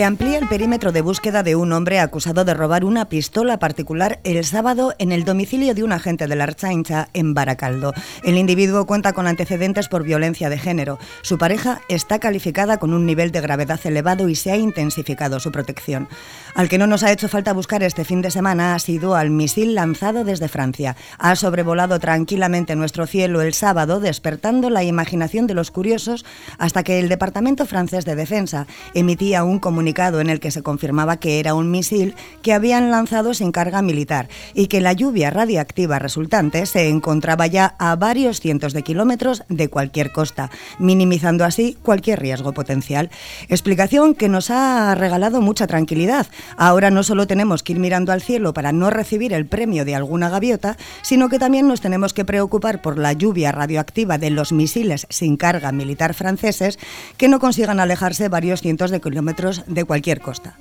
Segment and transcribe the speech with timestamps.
[0.00, 4.18] Se amplía el perímetro de búsqueda de un hombre acusado de robar una pistola particular
[4.24, 7.92] el sábado en el domicilio de un agente de la Archaincha en Baracaldo.
[8.24, 10.98] El individuo cuenta con antecedentes por violencia de género.
[11.20, 15.52] Su pareja está calificada con un nivel de gravedad elevado y se ha intensificado su
[15.52, 16.08] protección.
[16.54, 19.28] Al que no nos ha hecho falta buscar este fin de semana ha sido al
[19.28, 20.96] misil lanzado desde Francia.
[21.18, 26.24] Ha sobrevolado tranquilamente nuestro cielo el sábado, despertando la imaginación de los curiosos
[26.56, 30.62] hasta que el Departamento francés de Defensa emitía un comunicado comunicado en el que se
[30.62, 35.30] confirmaba que era un misil que habían lanzado sin carga militar y que la lluvia
[35.30, 41.76] radiactiva resultante se encontraba ya a varios cientos de kilómetros de cualquier costa, minimizando así
[41.82, 43.10] cualquier riesgo potencial.
[43.48, 46.28] Explicación que nos ha regalado mucha tranquilidad.
[46.56, 49.96] Ahora no solo tenemos que ir mirando al cielo para no recibir el premio de
[49.96, 54.52] alguna gaviota, sino que también nos tenemos que preocupar por la lluvia radioactiva de los
[54.52, 56.78] misiles sin carga militar franceses
[57.16, 60.56] que no consigan alejarse varios cientos de kilómetros de cualquier costa.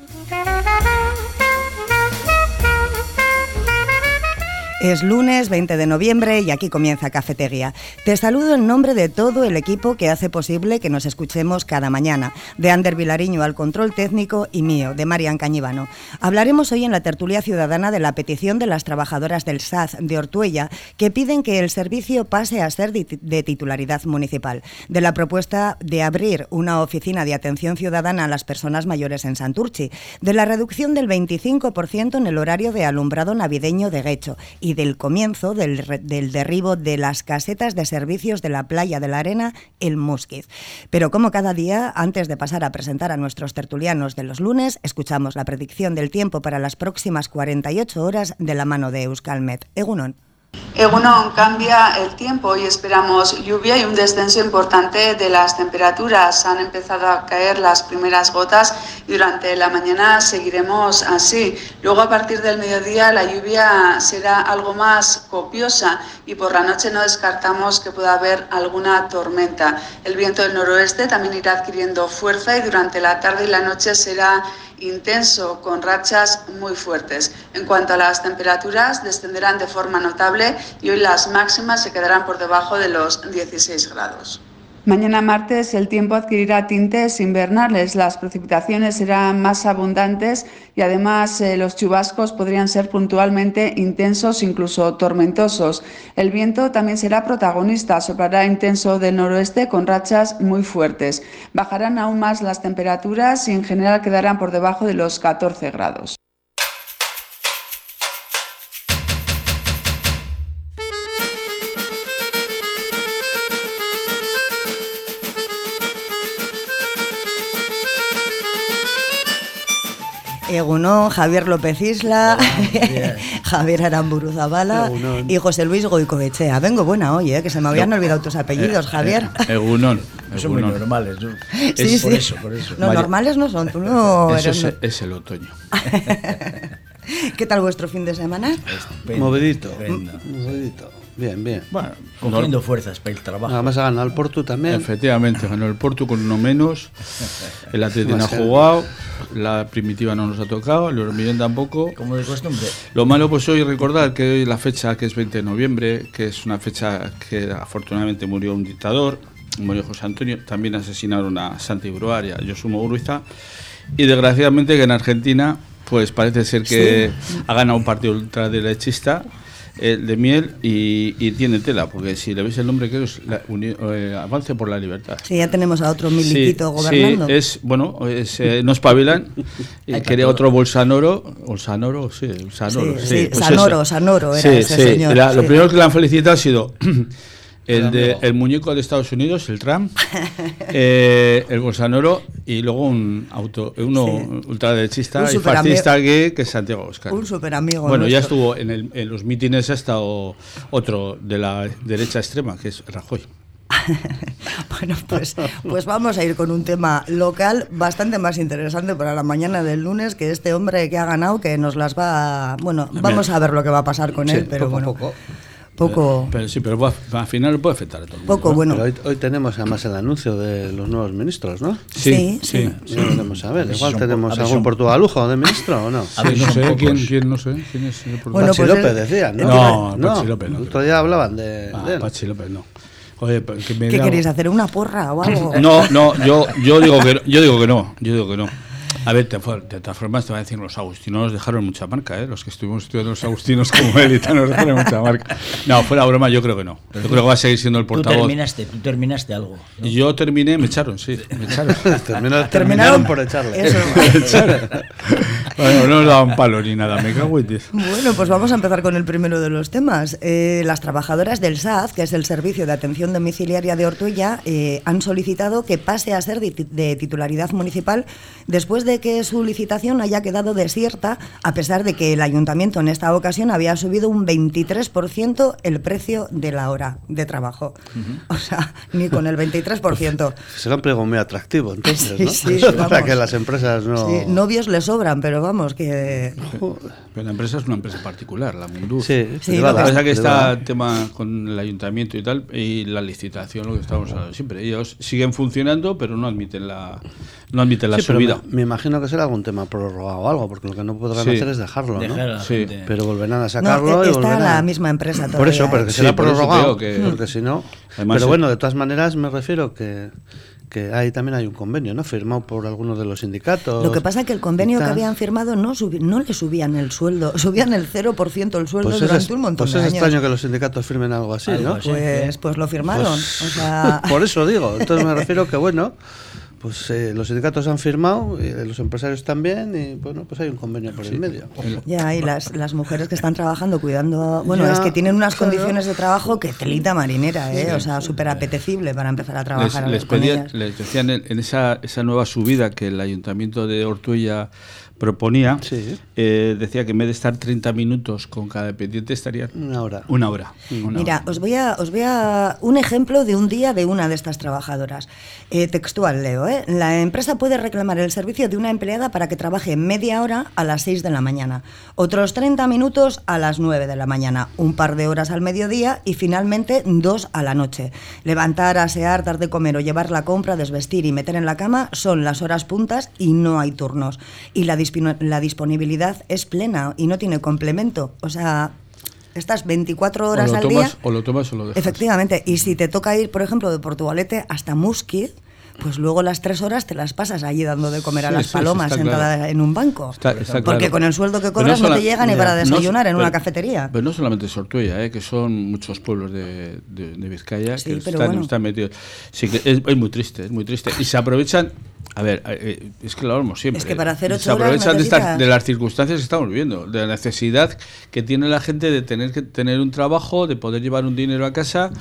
[4.81, 7.73] Es lunes 20 de noviembre y aquí comienza Cafetería.
[8.05, 11.89] Te saludo en nombre de todo el equipo que hace posible que nos escuchemos cada
[11.89, 15.89] mañana, de Ander Vilariño al control técnico y mío, de Marian Cañivano.
[16.21, 20.17] Hablaremos hoy en la tertulia ciudadana de la petición de las trabajadoras del SAZ de
[20.17, 25.75] Ortuella que piden que el servicio pase a ser de titularidad municipal, de la propuesta
[25.81, 29.91] de abrir una oficina de atención ciudadana a las personas mayores en Santurchi,
[30.21, 34.37] de la reducción del 25% en el horario de alumbrado navideño de Guecho
[34.73, 39.19] del comienzo del, del, derribo de las casetas de servicios de la playa de la
[39.19, 40.47] Arena, el Musquiz.
[40.89, 44.79] Pero como cada día, antes de pasar a presentar a nuestros tertulianos de los lunes,
[44.83, 49.67] escuchamos la predicción del tiempo para las próximas 48 horas de la mano de Euskalmet.
[49.75, 50.28] Egunon.
[50.79, 56.45] Egunon cambia el tiempo y esperamos lluvia y un descenso importante de las temperaturas.
[56.45, 58.73] Han empezado a caer las primeras gotas
[59.05, 61.57] y durante la mañana seguiremos así.
[61.81, 66.91] Luego a partir del mediodía la lluvia será algo más copiosa y por la noche
[66.91, 69.81] no descartamos que pueda haber alguna tormenta.
[70.05, 73.95] El viento del noroeste también irá adquiriendo fuerza y durante la tarde y la noche
[73.95, 74.45] será
[74.81, 77.33] intenso con rachas muy fuertes.
[77.53, 80.38] En cuanto a las temperaturas, descenderán de forma notable
[80.81, 84.41] y hoy las máximas se quedarán por debajo de los 16 grados.
[84.85, 90.45] Mañana martes el tiempo adquirirá tintes invernales, las precipitaciones serán más abundantes
[90.75, 95.83] y además eh, los chubascos podrían ser puntualmente intensos, incluso tormentosos.
[96.15, 101.21] El viento también será protagonista, soplará intenso del noroeste con rachas muy fuertes.
[101.53, 106.15] Bajarán aún más las temperaturas y en general quedarán por debajo de los 14 grados.
[120.59, 122.37] Egunon, Javier López Isla,
[123.43, 124.91] Javier Aramburu Zabala
[125.27, 126.59] y José Luis Goicoechea.
[126.59, 127.41] Vengo buena hoy, ¿eh?
[127.43, 129.29] que se me habían olvidado tus apellidos, eh, Javier.
[129.47, 129.99] Eh, Egunon.
[130.37, 131.29] Son muy normales, ¿no?
[131.51, 131.99] Sí, es sí.
[132.01, 132.75] por eso, por eso.
[132.77, 134.63] No, normales no son, tú no Eso eres...
[134.63, 135.49] es, es el otoño.
[137.37, 138.51] ¿Qué tal vuestro fin de semana?
[138.51, 139.71] Estupendo, Movidito.
[141.19, 141.63] Bien, bien.
[141.69, 141.91] Bueno,
[142.21, 143.53] Cogiendo fuerzas para el trabajo.
[143.53, 144.75] Además ha ganado el Porto también.
[144.75, 146.91] Efectivamente, ganó el Porto con uno menos.
[147.73, 148.85] El Atlético no ha jugado.
[149.35, 150.89] La primitiva no nos ha tocado.
[150.89, 151.93] El Euromillón tampoco.
[151.93, 152.65] Como de costumbre.
[152.93, 156.27] Lo malo, pues hoy recordar que hoy la fecha que es 20 de noviembre, que
[156.27, 159.19] es una fecha que afortunadamente murió un dictador,
[159.57, 163.23] murió José Antonio, también asesinaron a Santa Ibruaria, Yosumo Uruiza,
[163.97, 165.57] y desgraciadamente que en Argentina,
[165.89, 167.11] pues parece ser que
[167.45, 169.25] ha ganado un partido ultraderechista,
[169.81, 173.21] el de miel, y, y tiene tela, porque si le veis el nombre que es
[173.27, 175.17] la eh, Avance por la Libertad.
[175.23, 177.27] Sí, ya tenemos a otro Sí, miliquito gobernando.
[177.27, 179.27] Sí, es, bueno, es, eh, no espabilan.
[179.91, 181.23] Hay quería otro Bolsanoro.
[181.45, 182.99] Bolsanoro, sí, Bolsanoro.
[182.99, 183.85] Sí, Sí, sí, pues Sanoro, eso.
[183.85, 184.81] Sanoro era Sí, ese sí.
[184.83, 185.47] señor, La- Lo sí.
[185.47, 186.73] primero que le han felicitado ha sido
[187.77, 188.19] el, de, amigo.
[188.21, 189.91] el muñeco de Estados Unidos, el Trump,
[190.69, 194.47] eh, el Bolsanoro y luego un auto, uno Sí.
[194.49, 197.13] ultraderechista Un y fascista gay que es Santiago Oscar.
[197.13, 200.35] Un superamigo Bueno, ya estuvo en, el- en los mítines, ha estado
[200.71, 203.21] otro de la derecha extrema, que es Rajoy.
[204.79, 205.35] Bueno, pues,
[205.67, 209.81] pues vamos a ir con un tema local bastante más interesante para la mañana del
[209.83, 212.57] lunes que este hombre que ha ganado, que nos las va a...
[212.57, 214.93] Bueno, vamos a ver lo que va a pasar con Sí, él, pero poco bueno,
[214.93, 215.13] poco.
[215.79, 218.35] Poco, Pero sí, pero va- al final puede afectar a todo el mundo.
[218.35, 218.55] poco ¿no?
[218.55, 218.73] bueno.
[218.75, 221.77] Pero hoy, hoy tenemos además el anuncio de los nuevos ministros, ¿no?
[221.95, 222.69] Sí, sí.
[222.85, 223.71] Ya lo veremos a ver.
[223.73, 226.05] Igual tenemos algún son- portugalujo de ministro o no.
[226.17, 228.95] A ver, no sé quién, quién, no sé quién es el Bueno, Pachi pues López
[228.95, 229.95] decían, ¿no?
[229.97, 231.99] No, Pachi López no El otro día hablaban de, Ah, de él.
[231.99, 232.65] Pachi López no.
[233.21, 234.47] Oye, que me ¿Qué queréis hacer?
[234.47, 235.53] ¿Una porra o algo?
[235.59, 238.47] No, no, yo, yo digo que yo digo que no, yo digo que no.
[239.05, 242.19] A ver, de, todas formas te voy a decir, los agustinos nos dejaron mucha marca,
[242.19, 242.27] ¿eh?
[242.27, 245.37] Los que estuvimos estudiando los agustinos como élite nos dejaron mucha marca.
[245.65, 246.79] No, fuera broma, yo creo que no.
[246.93, 248.19] Yo creo que va a seguir siendo el Tú portavoz.
[248.19, 249.57] terminaste, tú terminaste algo.
[249.79, 249.87] ¿no?
[249.87, 251.75] Yo terminé, me echaron, sí, me echaron.
[252.05, 253.67] Terminaron, terminaron por echarle.
[253.67, 253.77] Eso.
[255.59, 257.69] bueno, no nos daban palo ni nada, me cago en diez.
[257.71, 260.17] Bueno, pues vamos a empezar con el primero de los temas.
[260.21, 264.81] Eh, las trabajadoras del SAD, que es el Servicio de Atención Domiciliaria de Ortuella, eh,
[264.85, 268.05] han solicitado que pase a ser de, ti- de titularidad municipal
[268.47, 272.87] después de que su licitación haya quedado desierta, a pesar de que el ayuntamiento en
[272.87, 277.73] esta ocasión había subido un 23% el precio de la hora de trabajo.
[278.29, 280.33] O sea, ni con el 23%.
[280.55, 282.31] Será un pliego muy atractivo, entonces, Sí, ¿no?
[282.31, 284.07] sí, Para que las empresas no...
[284.07, 286.33] Sí, novios le sobran, pero vamos, que...
[286.59, 289.01] Pero la empresa es una empresa particular, la Mundur.
[289.03, 293.01] Sí, Sí, lo Lo que está el tema con el ayuntamiento y tal, y la
[293.01, 294.63] licitación, lo que estamos hablando siempre.
[294.63, 296.99] Ellos siguen funcionando, pero no admiten la,
[297.51, 298.41] no admiten la Sí, pero me, subida.
[298.49, 301.31] me imagino que será algún tema prorrogado o algo, porque lo que no podrán Sí.
[301.31, 301.99] hacer es dejarlo, ¿no?
[302.01, 302.65] Dejar a la Sí.
[302.87, 305.71] Pero volverán a No, sacarlo y está la misma empresa Por eso, todavía.
[305.71, 307.63] pero que Sí, será por prorrogado, digo que- porque si no...
[307.97, 310.11] Además, pero bueno, de todas maneras me refiero que,
[310.69, 312.03] que ahí también hay un convenio, ¿no?
[312.03, 313.83] Firmado por algunos de los sindicatos.
[313.83, 316.75] Lo que pasa es que el convenio que habían firmado no, subi- no le subían
[316.75, 319.85] el sueldo, subían el 0% el sueldo Pues es, durante un montón pues de es
[319.85, 319.93] años.
[319.95, 321.75] extraño que los sindicatos firmen algo así, Algo ¿no?
[321.75, 321.89] así.
[321.89, 323.05] Pues, pues lo firmaron.
[323.05, 324.75] Pues, o sea, por eso digo.
[324.79, 325.93] Entonces me refiero que, bueno,
[326.59, 330.57] pues eh, los sindicatos han firmado, y los empresarios también, y bueno, pues hay un
[330.57, 331.47] convenio por el medio.
[331.85, 334.43] ya, y las, las mujeres que están trabajando cuidando.
[334.45, 335.51] Bueno, Ya, es que tienen unas claro.
[335.51, 337.73] condiciones de trabajo que telita marinera, ¿eh?
[337.73, 340.53] o sea, súper apetecible para empezar a Les, trabajar les con pedía- ellas.
[340.53, 344.49] les decían en, en esa, esa nueva subida que el ayuntamiento de Ortuella
[344.99, 345.97] proponía, Sí.
[346.15, 350.03] eh, decía que en vez de estar 30 minutos con cada dependiente estarían Una hora.
[350.07, 350.53] una hora.
[350.71, 351.23] una Mira, hora.
[351.31, 354.37] os voy, a, os voy a un ejemplo de un día de una de estas
[354.37, 355.07] trabajadoras.
[355.51, 356.47] Eh, textual, leo.
[356.47, 356.63] ¿eh?
[356.67, 360.63] La empresa puede reclamar el servicio de una empleada para que trabaje media hora a
[360.63, 361.63] las 6 de la mañana,
[361.95, 366.01] otros 30 minutos a las 9 de la mañana, un par de horas al mediodía
[366.05, 367.91] y finalmente dos a la noche.
[368.25, 371.89] Levantar, asear, dar de comer o llevar la compra, desvestir y meter en la cama
[371.93, 374.19] son las horas puntas y no hay turnos.
[374.53, 374.75] Y la,
[375.19, 378.13] la disponibilidad es plena y no tiene complemento.
[378.21, 378.71] O sea,
[379.35, 380.99] estas 24 o horas lo al tomas, día.
[381.03, 381.77] o lo tomas o lo dejas.
[381.77, 385.31] Efectivamente, y si te toca ir, por ejemplo, de Portugalete hasta Musquit,
[385.81, 388.45] pues luego las tres horas te las pasas allí dando de comer a Sí, las
[388.47, 389.51] sí, palomas está sentada claro.
[389.51, 390.11] en un banco.
[390.11, 390.91] Está- está Porque claro.
[390.91, 393.89] con el sueldo que cobras no, te llega ni para no- desayunar en una cafetería.
[393.91, 397.91] Pero no solamente es Ortuella, eh, que son muchos pueblos de, de- de Vizcaya Sí,
[397.91, 398.41] que están, bueno.
[398.41, 398.91] están metidos.
[399.31, 400.91] Sí, que es, es muy triste, es muy triste.
[400.99, 401.71] Y se aprovechan.
[402.15, 403.77] A ver, eh, es que lo hablamos siempre.
[403.79, 406.23] Es que para hacer eh, ocho Se horas aprovechan de, estas- de las circunstancias que
[406.23, 407.77] estamos viviendo, de la necesidad
[408.11, 411.45] que tiene la gente de tener que tener un trabajo, de poder llevar un dinero
[411.45, 411.91] a casa.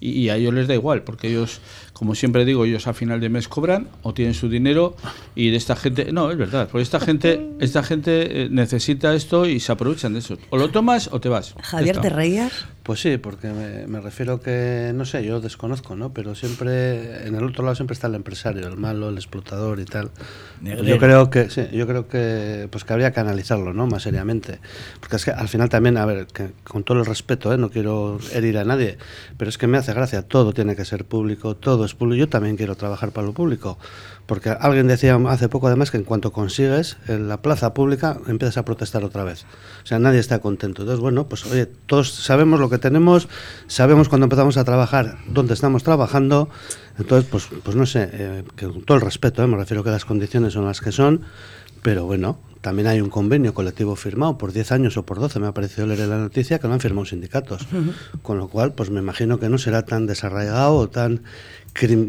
[0.00, 1.60] Y, y a ellos les da igual, porque ellos,
[1.98, 4.94] como siempre digo, ellos a final de mes cobran o tienen su dinero
[5.34, 9.46] y de esta gente, no, es verdad, porque esta gente, esta gente eh, necesita esto
[9.46, 10.38] y se aprovechan de eso.
[10.50, 11.56] O lo tomas o te vas.
[11.60, 12.02] Javier, está.
[12.02, 12.52] ¿te reías?
[12.84, 16.14] Pues sí, porque me, me refiero que, no sé, yo desconozco, ¿no?
[16.14, 19.84] Pero siempre, en el otro lado siempre está el empresario, el malo, el explotador y
[19.84, 20.10] tal.
[20.62, 20.84] Negrero.
[20.84, 23.86] Yo creo que, sí, yo creo que, pues que habría que analizarlo, ¿no?
[23.88, 24.60] Más seriamente.
[25.00, 27.58] Porque es que al final también, a ver, que con todo el respeto, ¿eh?
[27.58, 28.96] No quiero herir a nadie,
[29.36, 32.74] pero es que me hace gracia, todo tiene que ser público, todo Yo también quiero
[32.74, 33.78] trabajar para lo público.
[34.26, 38.58] Porque alguien decía hace poco además que en cuanto consigues en la plaza pública empiezas
[38.58, 39.46] a protestar otra vez.
[39.82, 40.82] O sea, nadie está contento.
[40.82, 43.28] Entonces, bueno, pues oye, todos sabemos lo que tenemos,
[43.68, 46.50] sabemos cuando empezamos a trabajar dónde estamos trabajando.
[46.98, 49.46] Entonces, pues, pues no sé, eh, con todo el respeto, ¿eh?
[49.46, 51.22] me refiero que las condiciones son las que son,
[51.80, 55.46] pero bueno, también hay un convenio colectivo firmado por 10 años o por 12, me
[55.46, 57.66] ha parecido leer en la noticia, que lo han firmado sindicatos.
[58.22, 61.22] Con lo cual, pues me imagino que no será tan desarraigado o tan,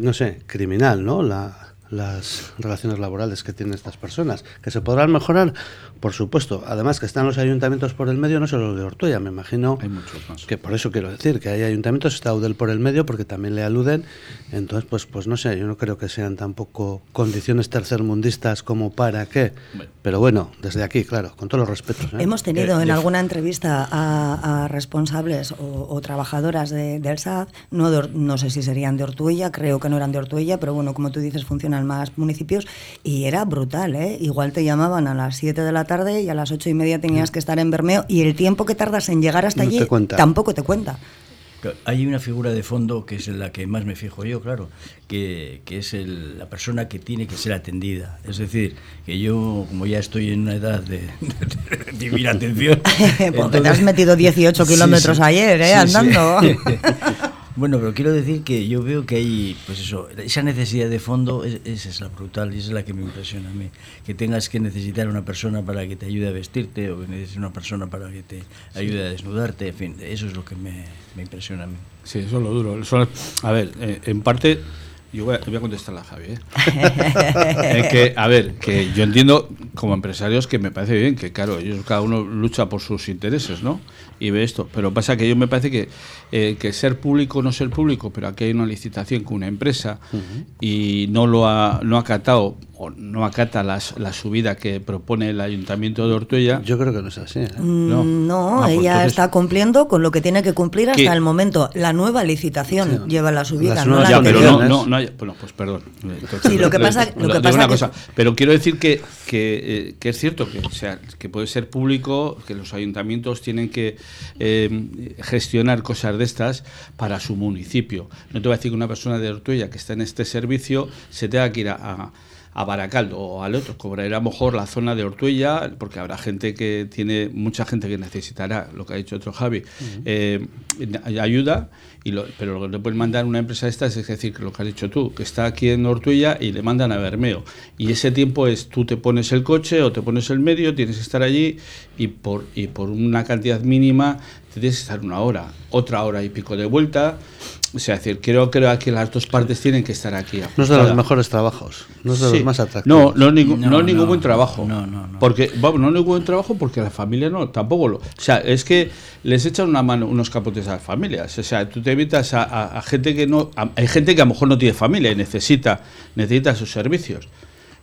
[0.00, 1.22] no sé, criminal, ¿no?
[1.22, 4.44] La, las relaciones laborales que tienen estas personas.
[4.62, 5.54] Que se podrán mejorar,
[6.00, 6.62] por supuesto.
[6.66, 9.78] Además que están los ayuntamientos por el medio, no solo los de Ortuella, me imagino
[9.80, 10.46] Hay muchos más.
[10.46, 13.54] que por eso quiero decir que hay ayuntamientos, está Udel por el medio, porque también
[13.54, 14.04] le aluden.
[14.52, 19.26] Entonces, pues, pues no sé, yo no creo que sean tampoco condiciones tercermundistas como para
[19.26, 19.52] qué.
[19.74, 19.90] Bueno.
[20.02, 22.12] Pero bueno, desde aquí, claro, con todos los respetos.
[22.14, 22.16] ¿eh?
[22.22, 27.48] Hemos tenido Eh, en alguna entrevista a, a responsables o, o trabajadoras de- del SAD,
[27.70, 30.72] no, de no sé si serían de Ortuella, creo que no eran de Ortuella, pero
[30.72, 32.66] bueno, como tú dices, funcionan más municipios
[33.04, 34.16] y era brutal, ¿eh?
[34.20, 37.00] Igual te llamaban a las 7 de la tarde y a las 8 y media
[37.00, 39.78] tenías que estar en Bermeo y el tiempo que tardas en llegar hasta No allí
[39.78, 40.98] te tampoco te cuenta.
[41.84, 44.70] Hay una figura de fondo que es en la que más me fijo yo, claro,
[45.08, 48.18] que, que es el- la persona que tiene que ser atendida.
[48.26, 51.10] Es decir, que yo, como ya estoy en una edad de,
[51.68, 52.80] recibir atención...
[52.82, 55.22] Porque te entonces- has metido 18 Sí, kilómetros sí.
[55.22, 55.64] ayer, ¿eh?
[55.82, 55.96] Sí, sí.
[55.96, 56.40] Andando.
[57.56, 61.44] Bueno, pero quiero decir que yo veo que hay, pues eso, esa necesidad de fondo,
[61.44, 63.70] es- esa es la brutal y esa es la que me impresiona a mí.
[64.06, 67.36] Que tengas que necesitar una persona para que te ayude a vestirte o que necesites
[67.36, 68.42] una persona para que te
[68.74, 70.84] ayude a desnudarte, en fin, eso es lo que me,
[71.16, 71.74] me impresiona a mí.
[72.04, 72.80] Sí, eso es lo duro.
[72.80, 73.06] Eso-
[73.42, 74.60] a ver, eh, en parte,
[75.12, 76.24] yo voy a, voy a contestar a Javi.
[76.28, 76.38] ¿eh?
[77.62, 81.58] Eh, que, a ver, que yo entiendo como empresarios que me parece bien, que claro,
[81.58, 83.80] ellos cada uno lucha por sus intereses, ¿no?
[84.18, 84.68] Y ve esto.
[84.72, 85.88] Pero pasa que yo me parece que,
[86.32, 89.46] eh, que ser público o no ser público, pero aquí hay una licitación con una
[89.48, 89.98] empresa
[90.60, 95.28] y no lo ha, no ha acatado o no acata las, la subida que propone
[95.30, 96.62] el Ayuntamiento de Ortuella.
[96.64, 97.40] Yo creo que no es así.
[97.40, 97.48] ¿eh?
[97.58, 98.04] Mm, No.
[98.04, 101.06] No, pues ella entonces- está cumpliendo con lo que tiene que cumplir hasta ¿Qué?
[101.08, 101.68] el momento.
[101.74, 105.10] La nueva licitación lleva la subida, Las no la Ya, pero no, no, no hay-
[105.18, 105.82] bueno, pues perdón.
[106.02, 109.02] Entonces, Sí, lo que pasa- lo que pasa una que- cosa, pero quiero decir que,
[109.26, 113.42] que, eh, que es cierto que, o sea, que puede ser público, que los ayuntamientos
[113.42, 113.96] tienen que
[114.38, 116.62] eh, gestionar cosas de estas
[116.96, 118.08] para su municipio.
[118.32, 120.88] No te voy a decir que una persona de Ortuella que está en este servicio
[121.10, 122.12] se tenga que ir a, a-
[122.52, 126.18] a Baracaldo o al otro, cobrará a lo mejor la zona de Ortuella, porque habrá
[126.18, 129.62] gente que tiene, mucha gente que necesitará, lo que ha dicho otro Javi,
[130.04, 130.46] eh,
[131.20, 131.70] ayuda,
[132.02, 134.52] y lo- pero lo que le pueden mandar una empresa de estas es decir, lo
[134.52, 137.44] que has dicho tú, que está aquí en Ortuella y le mandan a Bermeo.
[137.78, 140.96] Y ese tiempo es tú te pones el coche o te pones el medio, tienes
[140.96, 141.58] que estar allí
[141.98, 144.18] y por, y por una cantidad mínima
[144.54, 147.18] te tienes que estar una hora, otra hora y pico de vuelta.
[147.72, 150.40] O sea, es decir, creo, creo que las dos partes tienen que estar aquí.
[150.56, 152.34] No es de los mejores trabajos, no es de Sí.
[152.36, 152.86] los más atractivos.
[152.86, 154.64] No, no, es ningún, No, no es ningún no, buen trabajo.
[154.66, 155.18] no, no, no.
[155.20, 157.96] Porque, vamos, no es ningún buen trabajo porque la familia no, tampoco lo.
[157.98, 158.90] O sea, es que
[159.22, 161.38] les echan una mano, unos capotes a las familias.
[161.38, 163.50] O sea, tú te evitas a, a- a gente que no.
[163.54, 165.80] a- hay gente que a lo mejor no tiene familia y necesita,
[166.16, 167.28] necesita sus servicios.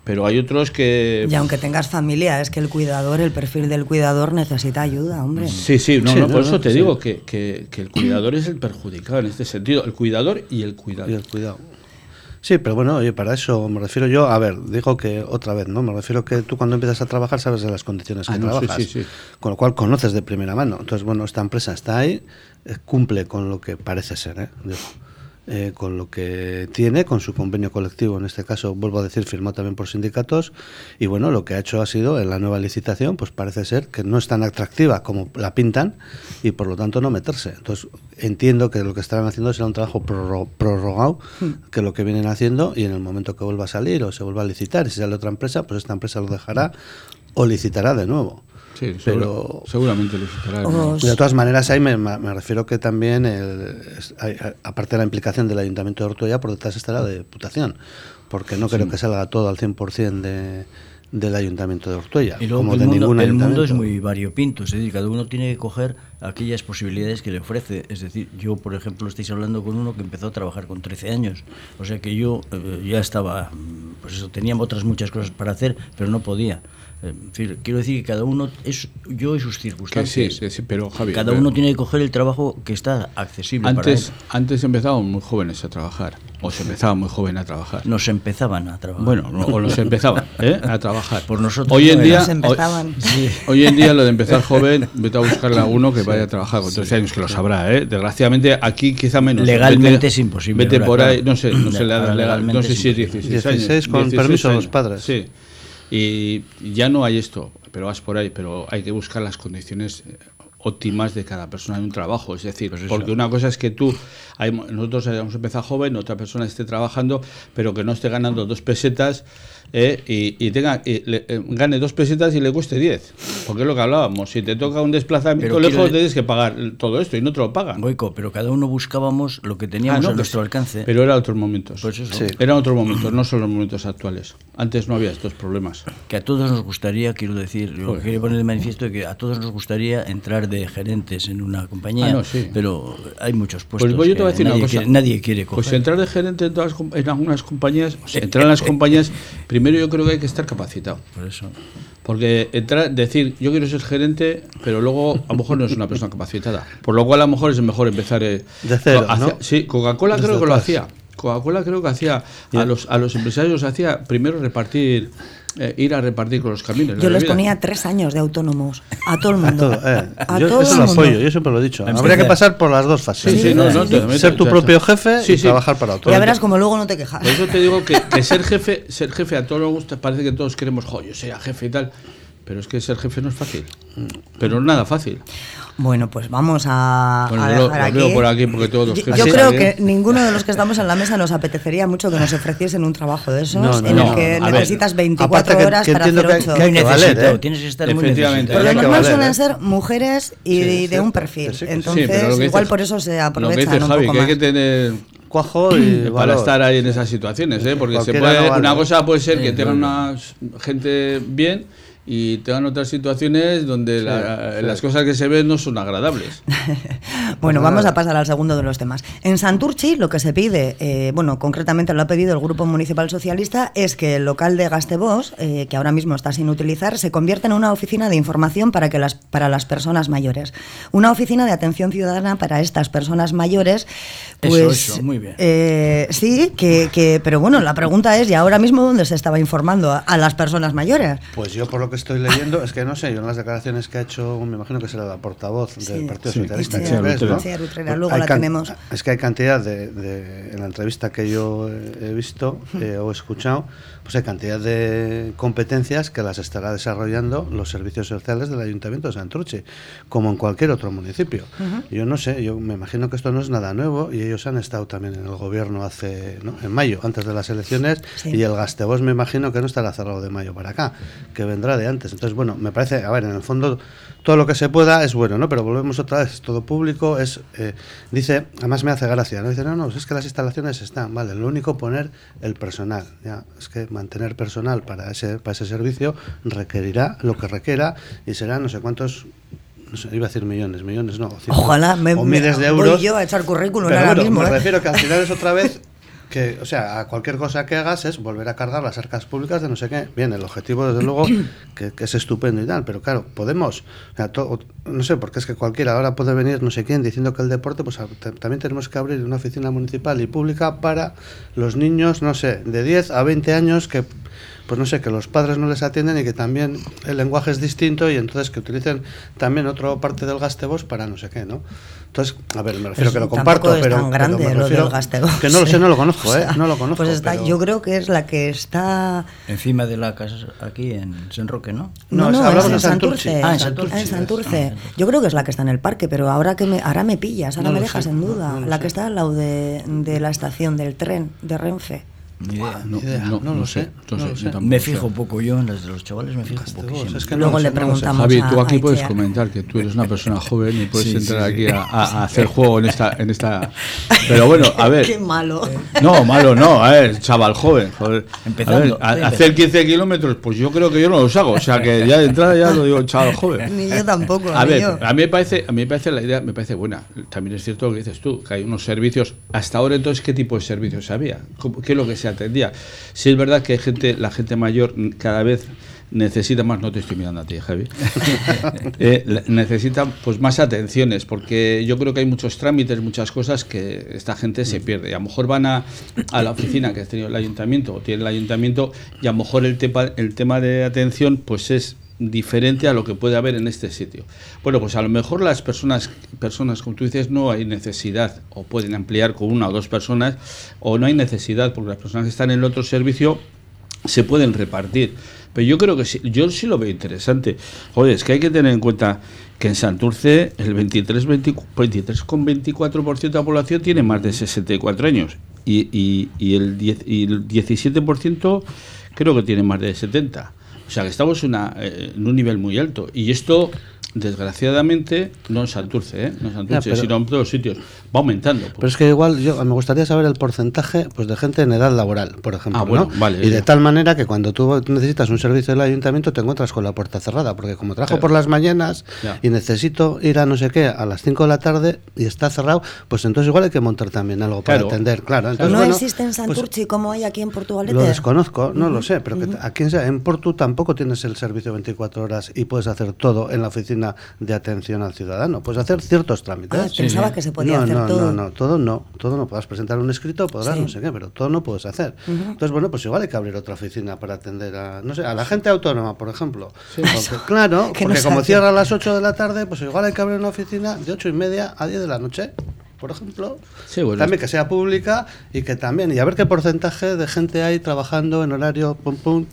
[0.08, 1.28] Pero hay otros que.
[1.30, 5.50] Y aunque tengas familia, es que el cuidador, el perfil del cuidador necesita ayuda, hombre.
[5.50, 6.76] Sí, sí, no, Sí, no, no, por no, eso te sí.
[6.78, 9.84] digo que, que- que el cuidador es el perjudicado en este sentido.
[9.84, 11.12] El cuidador y el cuidado.
[11.12, 11.60] Y el cuidado.
[12.40, 15.68] Sí, pero bueno, oye, para eso me refiero yo, a ver, digo que otra vez,
[15.68, 15.82] ¿no?
[15.84, 18.54] Me refiero que tú cuando empiezas a trabajar sabes de las condiciones que Ah, no,
[18.62, 19.06] sí, trabajas, sí, sí.
[19.42, 20.78] con lo cual conoces de primera mano.
[20.80, 22.24] Entonces, bueno, esta empresa está ahí,
[22.64, 24.50] eh, cumple con lo que parece ser, ¿eh?
[24.64, 24.78] Digo,
[25.48, 29.26] eh, con lo que tiene, con su convenio colectivo, en este caso, vuelvo a decir,
[29.26, 30.54] firmado también por sindicatos,
[31.00, 33.88] y bueno, lo que ha hecho ha sido, en la nueva licitación, pues parece ser
[33.88, 35.96] que no es tan atractiva como la pintan,
[36.44, 37.54] y por lo tanto no meterse.
[37.58, 37.88] Entonces,
[38.18, 41.20] entiendo que lo que estarán haciendo será un trabajo prorro- prorrogado,
[41.72, 44.24] que lo que vienen haciendo, y en el momento que vuelva a salir o se
[44.24, 46.74] vuelva a licitar, y si sale otra empresa, pues esta empresa lo dejará
[47.34, 48.44] o licitará de nuevo.
[48.78, 50.68] Sí, pero segura- seguramente licitará.
[50.68, 53.82] Os- de todas maneras, ahí me, me refiero que también, el-
[54.64, 57.78] aparte de la implicación del Ayuntamiento de Ortuella, por detrás está la Diputación,
[58.30, 60.66] porque no creo que salga todo al 100% de,
[61.12, 63.72] del Ayuntamiento de Ortuella, Y luego como que de el, mundo, ningún el mundo es
[63.72, 67.86] muy variopinto, es decir, cada uno tiene que coger aquellas posibilidades que le ofrece.
[67.90, 71.12] Es decir, yo, por ejemplo, estáis hablando con uno que empezó a trabajar con 13
[71.12, 71.44] años,
[71.80, 73.52] o sea que yo eh, ya estaba,
[74.02, 76.62] pues eso, tenía otras muchas cosas para hacer, pero no podía.
[77.04, 80.34] En fin, quiero decir que cada uno es yo y sus circunstancias.
[80.34, 81.14] sí, sí, sí, pero Javi.
[81.14, 84.26] Cada pero- uno tiene que coger el trabajo que está accesible Antes, para él.
[84.32, 87.86] antes empezábamos muy jóvenes a trabajar, o se empezaba muy joven a trabajar.
[87.86, 89.06] Nos empezaban a trabajar.
[89.06, 90.60] Bueno, no, o nos empezaban ¿eh?
[90.68, 91.22] a trabajar.
[91.28, 92.88] Por nosotros hoy en no día, empezaban.
[92.88, 96.24] Hoy, hoy en día lo de empezar joven, vete a buscarle a uno que vaya
[96.24, 97.86] a trabajar con 13 años, que lo sabrá, ¿eh?
[97.86, 99.46] Desgraciadamente aquí quizá menos.
[99.46, 102.64] Legalmente Vete- es imposible Vete por ahí, no sé, no edad Ahora legal, no legalmente
[102.70, 103.30] sé si es imposible.
[103.30, 103.68] 16 años.
[103.68, 105.04] 16 con permiso de los padres.
[105.04, 105.28] Sí.
[105.90, 110.04] Y ya no hay esto, pero vas por ahí, pero hay que buscar las condiciones
[110.08, 110.18] eh,
[110.60, 112.36] óptimas de cada persona en un trabajo.
[112.36, 113.96] Es decir, Pues porque una cosa es que tú,
[114.38, 117.22] hay- nosotros hayamos empezado joven, otra persona esté trabajando,
[117.56, 119.24] pero que no esté ganando dos pesetas
[119.74, 123.14] eh, y, y tenga y le- eh, gane dos pesetas y le cueste diez.
[123.46, 124.32] Porque es lo que hablábamos.
[124.32, 127.40] Si te toca un desplazamiento Pero lejos, tienes que pagar todo esto y no te
[127.40, 127.82] lo pagan.
[127.82, 130.84] Goico, pero cada uno buscábamos lo que Ah, teníamos no, a que nuestro alcance.
[130.86, 131.82] Pero eran otros momentos.
[131.82, 132.14] Pues eso.
[132.14, 132.26] Sí.
[132.40, 134.36] Eran otros momentos, no son los momentos actuales.
[134.56, 135.84] Antes no había estos problemas.
[136.08, 138.02] que a todos nos gustaría, quiero decir, yo Joder.
[138.04, 142.08] quería poner de manifiesto que a todos nos gustaría entrar de gerentes en una compañía,
[142.08, 142.50] Ah, no, sí.
[142.54, 144.78] pero hay muchos puestos Pues yo te voy a que decir nadie, una cosa.
[144.80, 145.64] quiere, nadie quiere coger.
[145.64, 149.12] Pues entrar de gerente en, todas, en algunas compañías, o sea, entrar en las compañías,
[149.60, 151.00] primero yo creo que hay que estar capacitado.
[151.16, 151.50] Por eso.
[152.04, 155.88] Porque entrar, decir, yo quiero ser gerente, pero luego a lo mejor no es una
[155.88, 156.66] persona capacitada.
[156.82, 158.24] Por lo cual a lo mejor es mejor empezar...
[158.24, 159.38] eh, De cero, hacia- ¿no?
[159.42, 160.88] Sí, Coca-Cola creo que lo hacía.
[161.18, 162.24] Coca-Cola creo que hacía
[162.54, 165.10] a los, a los empresarios hacía primero repartir,
[165.60, 166.98] eh, ir a repartir con los camiones.
[167.02, 168.84] Yo les ponía tres años de autónomos.
[169.08, 169.70] A todo el A mundo.
[169.70, 170.10] todo, eh.
[170.18, 171.02] A Yo todo eso el lo mundo.
[171.02, 171.86] apoyo, yo siempre lo he dicho.
[171.88, 173.32] Habría que pasar por las dos fases.
[173.34, 176.12] Sí, sí, no, no, te metas, Ser tu propio jefe Sí, y trabajar para otro.
[176.12, 177.22] Ya verás como luego no te quejas.
[177.22, 180.24] Por eso te digo que, que ser jefe, ser jefe a todos nos gusta, parece
[180.24, 181.92] que todos queremos, jo, yo sea jefe y tal.
[182.46, 183.66] Pero es que ser jefe no es fácil.
[184.40, 185.20] Pero nada fácil.
[185.80, 188.14] Bueno, pues vamos a, Bueno, a yo lo- dejar lo veo aquí.
[188.16, 190.88] por aquí porque todos los Yo, yo creo que ninguno de los que estamos en
[190.88, 193.96] la mesa nos apetecería mucho que nos ofreciesen un trabajo de esos No, no, en
[193.96, 194.10] no.
[194.10, 196.54] el que A ver, necesitas 24 aparte que- horas que para hacer que- 8.
[196.56, 197.40] que que valer, necesitado, ¿eh?
[197.40, 198.36] tienes que estar muy necesitado.
[198.64, 199.34] lo normal valer, suelen ¿eh?
[199.36, 201.54] ser mujeres y Sí, de un perfil.
[201.54, 201.66] sí.
[201.70, 204.14] Entonces, pero lo igual dices- por eso se Lo que aprovechan dice un Javi, poco
[204.16, 204.94] que hay que tener
[205.28, 206.38] Cuajo y para valor.
[206.38, 207.76] estar ahí en esas situaciones, ¿eh?
[207.76, 208.60] porque se puede, no vale.
[208.62, 210.16] una cosa puede ser que tengan una
[210.60, 211.66] gente bien
[212.08, 214.66] y tengan otras situaciones donde la- sí.
[214.66, 216.42] las cosas que se ven no son agradables.
[217.42, 219.04] Bueno, vamos a pasar al segundo de los temas.
[219.22, 223.10] En Santurchi lo que se pide, eh, bueno, concretamente lo ha pedido el Grupo Municipal
[223.10, 227.12] Socialista, es que el local de Gastebos, eh, que ahora mismo está sin utilizar, se
[227.12, 230.54] convierta en una oficina de información para, que las, para las personas mayores.
[230.92, 233.86] Una oficina de atención ciudadana para estas personas mayores.
[234.42, 235.36] Eso, Pues, eso, muy bien.
[235.38, 239.38] eh, sí, que, que- pero bueno, la pregunta es, ¿y ahora mismo dónde se estaba
[239.38, 241.20] informando a, a las personas mayores?
[241.36, 243.88] Pues yo por lo que estoy leyendo, es que no sé, yo en las declaraciones
[243.90, 246.06] que ha hecho, me imagino que será la portavoz del Sí.
[246.08, 247.02] Partido Sí, Socialista, que Utrera.
[247.36, 247.38] ¿no?
[247.86, 248.74] Pues luego hay la tenemos.
[248.92, 252.98] Es que hay cantidad de, de- en la entrevista que yo he he visto eh,
[252.98, 253.66] o he escuchado,
[254.08, 259.14] pues hay cantidad de competencias que las estará desarrollando los servicios sociales del Ayuntamiento de
[259.16, 259.66] Santurce,
[260.08, 261.44] como en cualquier otro municipio.
[261.92, 264.58] Yo no sé, yo me imagino que esto no es nada nuevo y ellos han
[264.58, 266.56] estado también en el gobierno hace, ¿no?
[266.64, 268.30] en mayo, antes de las elecciones, Sí.
[268.34, 270.94] y el Gastebos me imagino que no estará cerrado de mayo para acá,
[271.34, 272.14] que vendrá de antes.
[272.14, 273.78] Entonces, bueno, me parece, a ver, en el fondo
[274.24, 275.50] todo lo que se pueda es bueno, ¿no?
[275.50, 277.74] Pero volvemos otra vez, todo público, es, eh,
[278.12, 279.50] dice, además me hace gracia, ¿no?
[279.50, 282.10] Dice, no, no, es que las instalaciones están, vale, lo único poner
[282.42, 286.14] el personal, ya, es que mantener personal para ese, para ese servicio
[286.46, 287.96] requerirá lo que requiera
[288.28, 289.26] y será no sé cuántos
[289.92, 292.82] no sé, iba a decir millones, millones no, Ojalá me, o me- miles de voy
[292.88, 293.02] euros.
[293.02, 294.42] yo a echar currículum ahora bueno, mismo.
[294.42, 294.52] me ¿eh?
[294.52, 295.80] refiero que al final es otra vez
[296.30, 299.62] que, o sea, a cualquier cosa que hagas es volver a cargar las arcas públicas
[299.62, 300.08] de no sé qué.
[300.16, 301.26] Bien, el objetivo, desde luego,
[301.76, 303.82] que, que es estupendo y tal, pero claro, podemos,
[304.14, 307.04] o sea, to- no sé, porque es que cualquiera ahora puede venir no sé quién
[307.04, 307.98] diciendo que el deporte, pues
[308.40, 311.14] también tenemos que abrir una oficina municipal y pública para
[311.56, 314.04] los niños, no sé, de 10 a 20 años que
[314.68, 317.60] pues no sé, que los padres no les atienden y que también el lenguaje es
[317.62, 319.02] distinto y entonces que utilicen
[319.38, 321.62] también otra parte del gastebos para no sé qué, ¿no?
[322.08, 324.56] Entonces, a ver, me refiero Pues que lo comparto, es pero, tan pero grande me
[324.56, 326.48] lo del Gastebos, que no lo sé, no lo conozco, O ¿eh?
[326.58, 327.04] No lo conozco.
[327.04, 329.26] Pues está, pero- yo creo que es la que está.
[329.48, 331.92] Encima de la casa aquí en San Roque, ¿no?
[332.10, 333.42] No, No, no, hablamos es de en Santurce.
[333.44, 334.00] Ah, en Santurce.
[334.00, 334.74] En Santurce.
[334.76, 336.80] Ah, Yo creo que es la que está en el parque, pero ahora que me,
[336.82, 338.54] ahora me pillas, ahora No me dejas sé, en duda.
[338.62, 338.82] no la sé.
[338.82, 342.04] que está al lado de, de la estación del tren de Renfe.
[342.40, 342.84] Ni idea.
[342.86, 343.90] No, idea, no, no no lo sé,
[344.52, 347.18] no Me fijo poco yo, en las de los chavales me fijo poquísimo.
[347.18, 349.96] es que no Luego le preguntamos Javi, tú aquí a puedes comentar que tú eres
[349.96, 351.72] una persona joven y puedes Sí, entrar sí, aquí sí.
[351.74, 353.72] a, a- hacer juego en esta, en esta.
[354.28, 355.06] Pero bueno, a ver.
[355.08, 355.68] Qué malo.
[356.04, 357.92] No, malo no, a ver, chaval joven.
[357.98, 358.26] Joder.
[358.46, 359.56] Empezando, A ver, a- hacer empezando.
[359.56, 361.54] 15 kilómetros, pues yo creo que yo no los hago.
[361.54, 363.76] O sea que ya de entrada ya lo digo, chaval joven.
[363.76, 364.50] Ni yo tampoco.
[364.54, 365.00] A ver, yo.
[365.02, 367.02] a mí me parece, a mí me parece la idea, me parece buena.
[367.30, 369.34] También es cierto lo que dices tú, que hay unos servicios.
[369.54, 371.40] Hasta ahora entonces, ¿qué tipo de servicios había?
[371.58, 372.72] ¿Cómo- ¿Qué es lo que se atendía?
[373.14, 375.68] Si es verdad que hay gente, la gente mayor cada vez
[376.12, 377.84] necesita más, no te estoy mirando a ti, Javi,
[379.00, 379.26] Eh,
[380.24, 384.66] pues más atenciones, porque yo creo que hay muchos trámites, muchas cosas que esta gente
[384.66, 385.10] se pierde.
[385.10, 385.84] Y a lo mejor van a,
[386.32, 389.40] a la oficina que ha tenido el ayuntamiento o tiene el ayuntamiento y a lo
[389.40, 393.56] mejor el tema, el tema de atención pues es diferente a lo que puede haber
[393.56, 394.24] en este sitio.
[394.64, 398.64] Bueno, pues a lo mejor las personas, personas como tú dices, no hay necesidad o
[398.64, 400.38] pueden ampliar con una o dos personas
[400.80, 403.40] o no hay necesidad porque las personas que están en el otro servicio
[404.06, 405.14] se pueden repartir.
[405.54, 407.58] Pero yo creo que sí, yo sí lo veo interesante.
[407.94, 409.22] Joder, es que hay que tener en cuenta
[409.60, 415.90] que en Santurce el 23, 23,24% de la población tiene más de 64 años y,
[415.92, 418.64] y, y el, 10 y el 17%
[419.16, 420.54] creo que tiene más de 70.
[420.88, 423.08] O sea que estamos una, eh, en un nivel muy alto.
[423.14, 423.72] Y esto,
[424.16, 426.34] desgraciadamente, no en Santurce, ¿eh?
[426.42, 427.78] no en Santurce, pero- sino en todos los sitios,
[428.16, 428.68] va aumentando.
[428.76, 431.92] Pero es que igual yo me gustaría saber el porcentaje pues de gente en edad
[431.92, 433.20] laboral, por ejemplo, Ah, bueno, ¿no?
[433.20, 433.62] vale, y de ya.
[433.66, 437.20] tal manera que cuando tú necesitas un servicio del ayuntamiento te encuentras con la puerta
[437.20, 438.22] cerrada, porque como trabajo Claro.
[438.22, 439.40] por las mañanas Ya.
[439.42, 442.50] y necesito ir a no sé qué a las 5 de la tarde y está
[442.50, 445.52] cerrado, pues entonces igual hay que montar también algo para atender, claro.
[445.52, 447.94] Entonces, ¿No bueno, existe en pues, Santurchi como hay aquí en Portugalete?
[447.94, 451.36] lo desconozco, no lo sé, pero que t- aquí en, en Portu tampoco tienes el
[451.36, 455.62] servicio 24 horas y puedes hacer todo en la oficina de atención al ciudadano.
[455.62, 456.80] Puedes hacer ciertos trámites.
[456.80, 458.32] Ah, pensaba que se podía no, hacer no, todo.
[458.32, 459.48] No, no, todo no, todo no.
[459.48, 460.82] Podrás presentar un escrito, podrás Sí.
[460.82, 462.16] no sé qué, pero todo no puedes hacer.
[462.28, 465.34] Entonces, bueno, pues igual hay que abrir otra oficina para atender a, no sé, a
[465.34, 466.72] la gente autónoma, por ejemplo.
[466.96, 470.06] Porque, claro, Que no porque como cierra a las 8 de la tarde, pues igual
[470.06, 472.54] hay que abrir una oficina de 8 y media a 10 de la noche.
[473.00, 476.48] Por ejemplo, Sí, bueno, también que sea pública y que también, y a ver qué
[476.48, 479.46] porcentaje de gente hay trabajando en horario pum pum.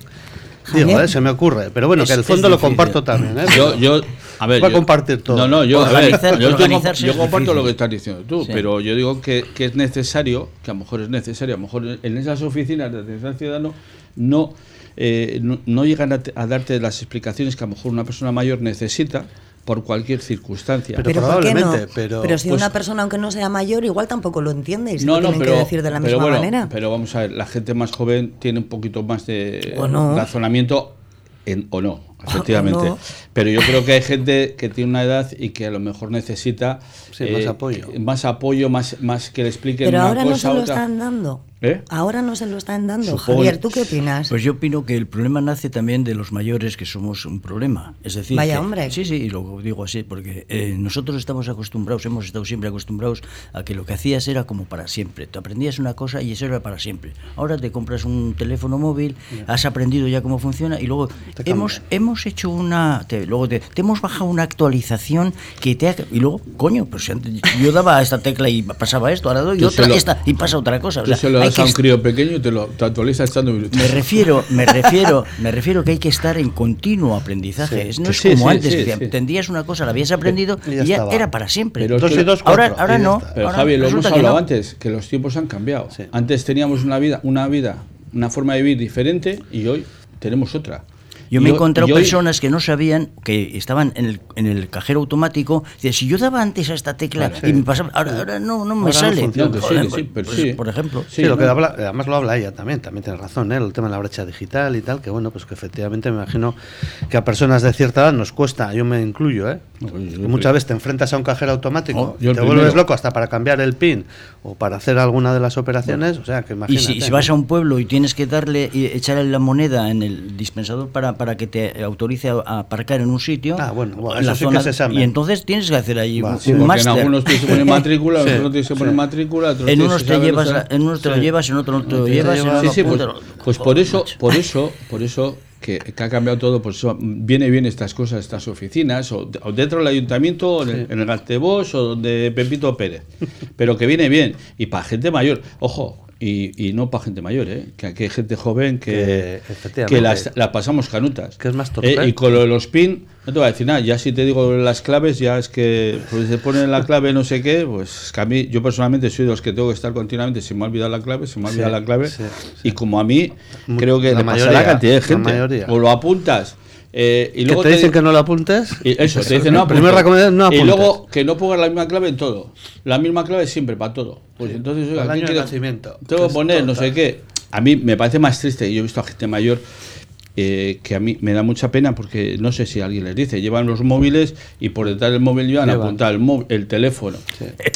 [0.72, 1.08] Digo, ¿eh?
[1.08, 1.70] se me ocurre.
[1.72, 3.38] Pero bueno, que el fondo lo comparto también.
[3.38, 3.44] ¿eh?
[3.56, 4.00] Yo, yo,
[4.38, 5.36] a ver, Voy a yo- compartir todo.
[5.36, 8.50] No, no, yo, a ver, yo, comparto lo que estás diciendo tú, Sí.
[8.54, 11.62] pero yo digo que, que es necesario, que a lo mejor es necesario, a lo
[11.62, 13.74] mejor en esas oficinas de atención al ciudadano
[14.16, 14.54] no,
[14.96, 18.04] eh, no, no llegan a, te- a darte las explicaciones que a lo mejor una
[18.04, 19.26] persona mayor necesita
[19.64, 20.96] por cualquier circunstancia.
[20.96, 21.26] Pero ¿por qué no?
[21.26, 24.98] probablemente, pero- si pues- una persona, aunque no sea mayor, igual tampoco lo entiende y
[24.98, 26.68] se no, lo no, tienen pero, que decir de la pero misma bueno, manera.
[26.70, 29.74] pero vamos a ver, la gente más joven tiene un poquito más de
[30.16, 30.94] razonamiento
[31.46, 32.84] en- o no, efectivamente.
[32.84, 32.98] no.
[33.32, 36.10] Pero yo creo que hay gente que tiene una edad y que a lo mejor
[36.10, 36.78] necesita
[37.10, 37.88] Sí, más apoyo.
[38.00, 40.74] más apoyo, más, más que le expliquen Pero una ahora no se lo otra.
[40.74, 41.40] están dando.
[41.62, 41.80] ¿Eh?
[41.88, 43.06] Ahora no se lo están dando.
[43.16, 44.28] Supongo- Javier, ¿tú qué opinas?
[44.28, 47.94] Pues yo opino que el problema nace también de los mayores que somos un problema.
[48.02, 48.90] Es decir, Vaya que- hombre.
[48.90, 53.22] Sí, sí, y lo digo así, porque eh, nosotros estamos acostumbrados, hemos estado siempre acostumbrados
[53.54, 55.26] a que lo que hacías era como para siempre.
[55.26, 57.14] Tú aprendías una cosa y eso era para siempre.
[57.34, 61.08] Ahora te compras un teléfono móvil, has aprendido ya cómo funciona y luego
[61.46, 61.94] hemos, cambia.
[62.14, 63.04] Hemos hecho una.
[63.08, 65.96] te- luego te, te hemos bajado una actualización que te ha.
[66.12, 69.88] Y luego, coño, pues antes yo daba esta tecla y pasaba esto, ahora doy otra,
[69.88, 71.00] lo- esta y pasa otra cosa.
[71.00, 72.66] O Tú sea, se lo hay das que a un crío pequeño y te lo
[72.66, 73.76] te actualiza echando minutos.
[73.78, 77.92] me refiero, me refiero, me refiero que hay que estar en continuo aprendizaje.
[77.92, 78.00] Sí.
[78.02, 79.04] No es Sí, como sí, antes, sí, que sí.
[79.04, 81.84] entendías una cosa, la habías aprendido Y y ya era para siempre.
[81.84, 83.20] Pero es Dos que- y dos, ahora, ahora no.
[83.34, 84.38] Pero ahora Javi, lo hemos hablado no.
[84.38, 85.88] antes, que los tiempos han cambiado.
[85.90, 86.04] Sí.
[86.12, 87.78] Antes teníamos una vida, una vida,
[88.12, 89.84] una forma de vivir diferente y hoy
[90.20, 90.84] tenemos otra.
[91.34, 95.00] Yo me he encontrado personas que no sabían que estaban en el, en el cajero
[95.00, 95.64] automático.
[95.74, 97.48] Decían, si yo daba antes a esta tecla Claro.
[97.48, 99.26] y me pasaba, ahora, ahora no, no me Ahora sale.
[99.34, 100.52] No, que sí, sí, pero pues, sí.
[100.52, 101.04] Por ejemplo.
[101.08, 103.56] Sí, lo que habla, además lo habla ella también, también tiene razón, ¿eh?
[103.56, 106.54] el tema de la brecha digital y tal, que bueno, pues que efectivamente me imagino
[107.08, 109.58] que a personas de cierta edad nos cuesta, yo me incluyo, ¿eh?
[109.92, 112.46] Muchas veces te enfrentas a un cajero automático, No, te primero.
[112.46, 114.04] vuelves loco hasta para cambiar el PIN
[114.42, 116.86] o para hacer alguna de las operaciones, o sea, que Y imagínate.
[116.94, 120.02] si, si vas a un pueblo y tienes que darle y echarle la moneda en
[120.02, 123.96] el dispensador para, para que te autorice a, a aparcar en un sitio, Ah, bueno,
[123.96, 124.98] bueno, en la eso sí que zona- examen.
[124.98, 127.48] y entonces tienes que hacer ahí Va, un, sí, un Porque en algunos tienes que
[127.50, 130.82] poner matrícula, en Sí, otros tienes que poner matrícula, otros En unos te llevas, en
[130.82, 133.02] unos te lo llevas, en otros no te lo llevas, Sí, sí, pues,
[133.44, 137.48] pues por eso, por eso, por eso que, que ha cambiado todo, por eso viene
[137.48, 142.30] bien estas cosas, estas oficinas, o, o dentro del ayuntamiento, en, el- Gastebos, o donde
[142.36, 143.02] Pepito Pérez.
[143.56, 144.34] Pero que viene bien.
[144.58, 147.66] Y para gente mayor, ojo, y, y no para gente mayor, ¿eh?
[147.76, 149.40] que aquí hay gente joven que,
[149.74, 151.36] Que, que las, las pasamos canutas.
[151.36, 151.92] Que es más torpe.
[151.94, 154.12] Eh, y con lo de los PIN, no te voy a decir nada, ya si
[154.12, 157.66] te digo las claves, ya es que pues, se pone la clave no sé qué,
[157.66, 160.40] pues es que a mí, yo personalmente soy de los que tengo que estar continuamente,
[160.40, 162.22] se me ha olvidado la clave, se me ha Sí, olvidado la clave, sí,
[162.62, 163.32] y como a mí,
[163.76, 165.66] creo que la le pasa a mayoría, la cantidad de gente, mayoría.
[165.68, 166.56] o lo apuntas,
[166.96, 168.70] eh, y que luego te dicen di- que no lo apuntes.
[168.84, 170.30] y eso, te dicen no La primera apuntes.
[170.32, 172.52] no Y luego que no pongas la misma clave en todo.
[172.84, 174.20] La misma clave siempre para todo.
[174.38, 176.80] Pues entonces, oiga, el ¿qué año de quiero- nacimiento, que Tengo que poner no tonta.
[176.82, 177.20] sé qué.
[177.50, 178.72] A mí me parece más triste.
[178.72, 179.60] Yo he visto a gente mayor
[180.36, 183.40] eh, que a mí me da mucha pena porque no sé si alguien les dice,
[183.40, 185.82] llevan los móviles y por detrás del móvil llevan Llevan.
[185.86, 187.18] apuntado el, móvil, el teléfono.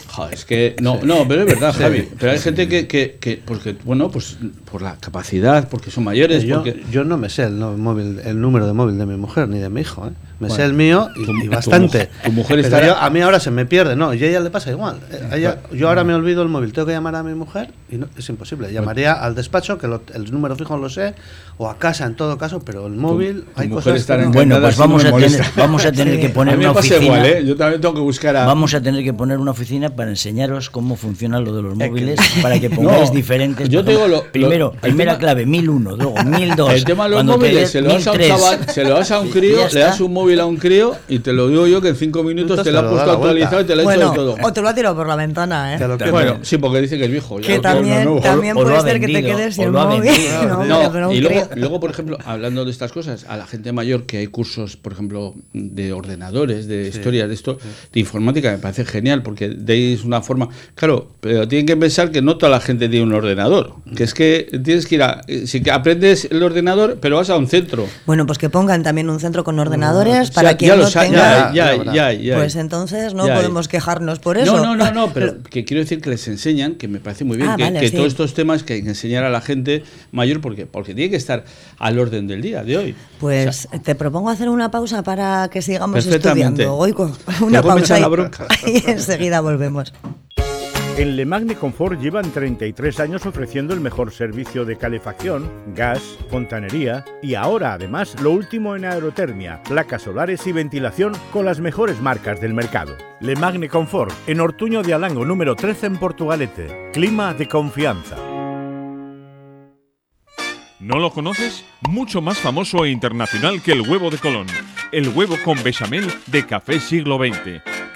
[0.09, 2.09] Joder, es que no, no, pero es verdad, Javi.
[2.18, 4.38] Pero hay gente que, que, que, porque, bueno, pues
[4.71, 6.83] por la capacidad, porque son mayores, yo, porque...
[6.90, 9.59] yo no me sé el, no- móvil, el número de móvil de mi mujer ni
[9.59, 10.07] de mi hijo.
[10.09, 10.11] ¿eh?
[10.40, 12.11] Me Bueno, sé el mío y, tu- y tu bastante.
[12.24, 14.38] tu mujer Pero estará- yo- a mí ahora se me pierde, no, y a ella
[14.38, 14.98] le pasa igual.
[15.11, 17.72] Eh, a ella- yo ahora me olvido el móvil, tengo que llamar a mi mujer
[17.90, 18.72] y no, es imposible.
[18.72, 21.14] Llamaría al despacho, que lo- el número fijo lo sé,
[21.57, 24.27] o a casa en todo caso, pero el móvil, tu hay mujer cosas estará que
[24.29, 24.33] no.
[24.33, 26.20] Bueno, pues si no vamos me a tener, vamos a tener Sí.
[26.20, 27.16] que A poner mí una me pasa oficina.
[27.18, 27.44] igual, ¿eh?
[27.44, 28.46] Yo también tengo que buscar a...
[28.46, 32.20] Vamos a tener que poner una oficina para enseñaros cómo funciona lo de los móviles,
[32.42, 33.68] para que pongáis No, diferentes.
[33.68, 36.72] yo te digo lo- primero, lo- primera tema- clave, 1001, luego 1002.
[36.74, 38.29] El tema de los te móviles, des se lo das a un 1003.
[38.29, 40.94] chaval, se lo das a un Y crío, le das un móvil a un crío
[41.08, 43.64] y te lo digo yo que en cinco minutos te lo ha puesto actualizado y
[43.64, 44.36] te lo ha Bueno, hecho de todo.
[44.42, 45.78] o te lo ha tirado por la ventana, ¿eh?
[45.78, 47.40] Lo Bueno, sí, porque dice que es viejo.
[47.40, 50.02] ya Que también, también O puede ser que te quedes sin móvil.
[50.68, 54.26] No, y luego, por ejemplo, hablando de estas cosas, a la gente mayor que hay
[54.26, 57.58] cursos, por ejemplo, de ordenadores, de historias, de esto,
[57.92, 60.48] de informática, me parece genial porque deis una forma.
[60.74, 63.74] Claro, pero tienen que pensar que no toda la gente tiene un ordenador.
[63.96, 65.22] Que es que tienes que ir a.
[65.46, 67.86] Si que aprendes el ordenador, pero vas a un centro.
[68.06, 71.52] Bueno, pues que pongan también un centro con ordenadores Para ya no tenga.
[72.37, 74.57] Pues entonces no Ya, podemos quejarnos por eso.
[74.57, 77.37] No, no, no, no, pero que quiero decir que les enseñan, que me parece muy
[77.37, 77.96] bien, Ah, que, vale, que sí.
[77.96, 81.16] todos estos temas que hay que enseñar a la gente mayor, porque, porque tiene que
[81.16, 81.44] estar
[81.78, 82.94] al orden del día de hoy.
[83.20, 86.62] Pues te propongo hacer una pausa para que sigamos estudiando.
[86.62, 87.98] Luego una pausa
[88.66, 89.92] y enseguida volvemos.
[90.98, 97.04] En Le Magne Confort llevan 33 años ofreciendo el mejor servicio de calefacción, gas, fontanería
[97.22, 102.40] y ahora además lo último en aerotermia, placas solares y ventilación con las mejores marcas
[102.40, 102.96] del mercado.
[103.20, 106.90] Le Magne Confort en Ortuño de Alango número 13 en Portugalete.
[106.92, 108.16] Clima de confianza.
[110.80, 111.64] ¿No lo conoces?
[111.88, 114.48] Mucho más famoso e internacional que el huevo de Colón.
[114.90, 117.77] El huevo con bechamel de Café Siglo XX.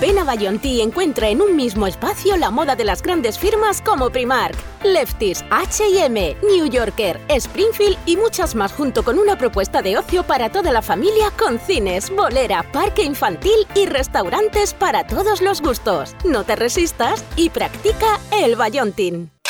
[0.00, 3.82] Ven a Bayonti y encuentra en un mismo espacio la moda de las grandes firmas
[3.82, 9.98] como Primark, Lefties, H&M, New Yorker, Springfield y muchas más junto con una propuesta de
[9.98, 15.60] ocio para toda la familia con cines, bolera, parque infantil y restaurantes para todos los
[15.60, 16.14] gustos.
[16.24, 19.41] No te resistas y practica el Bayontin.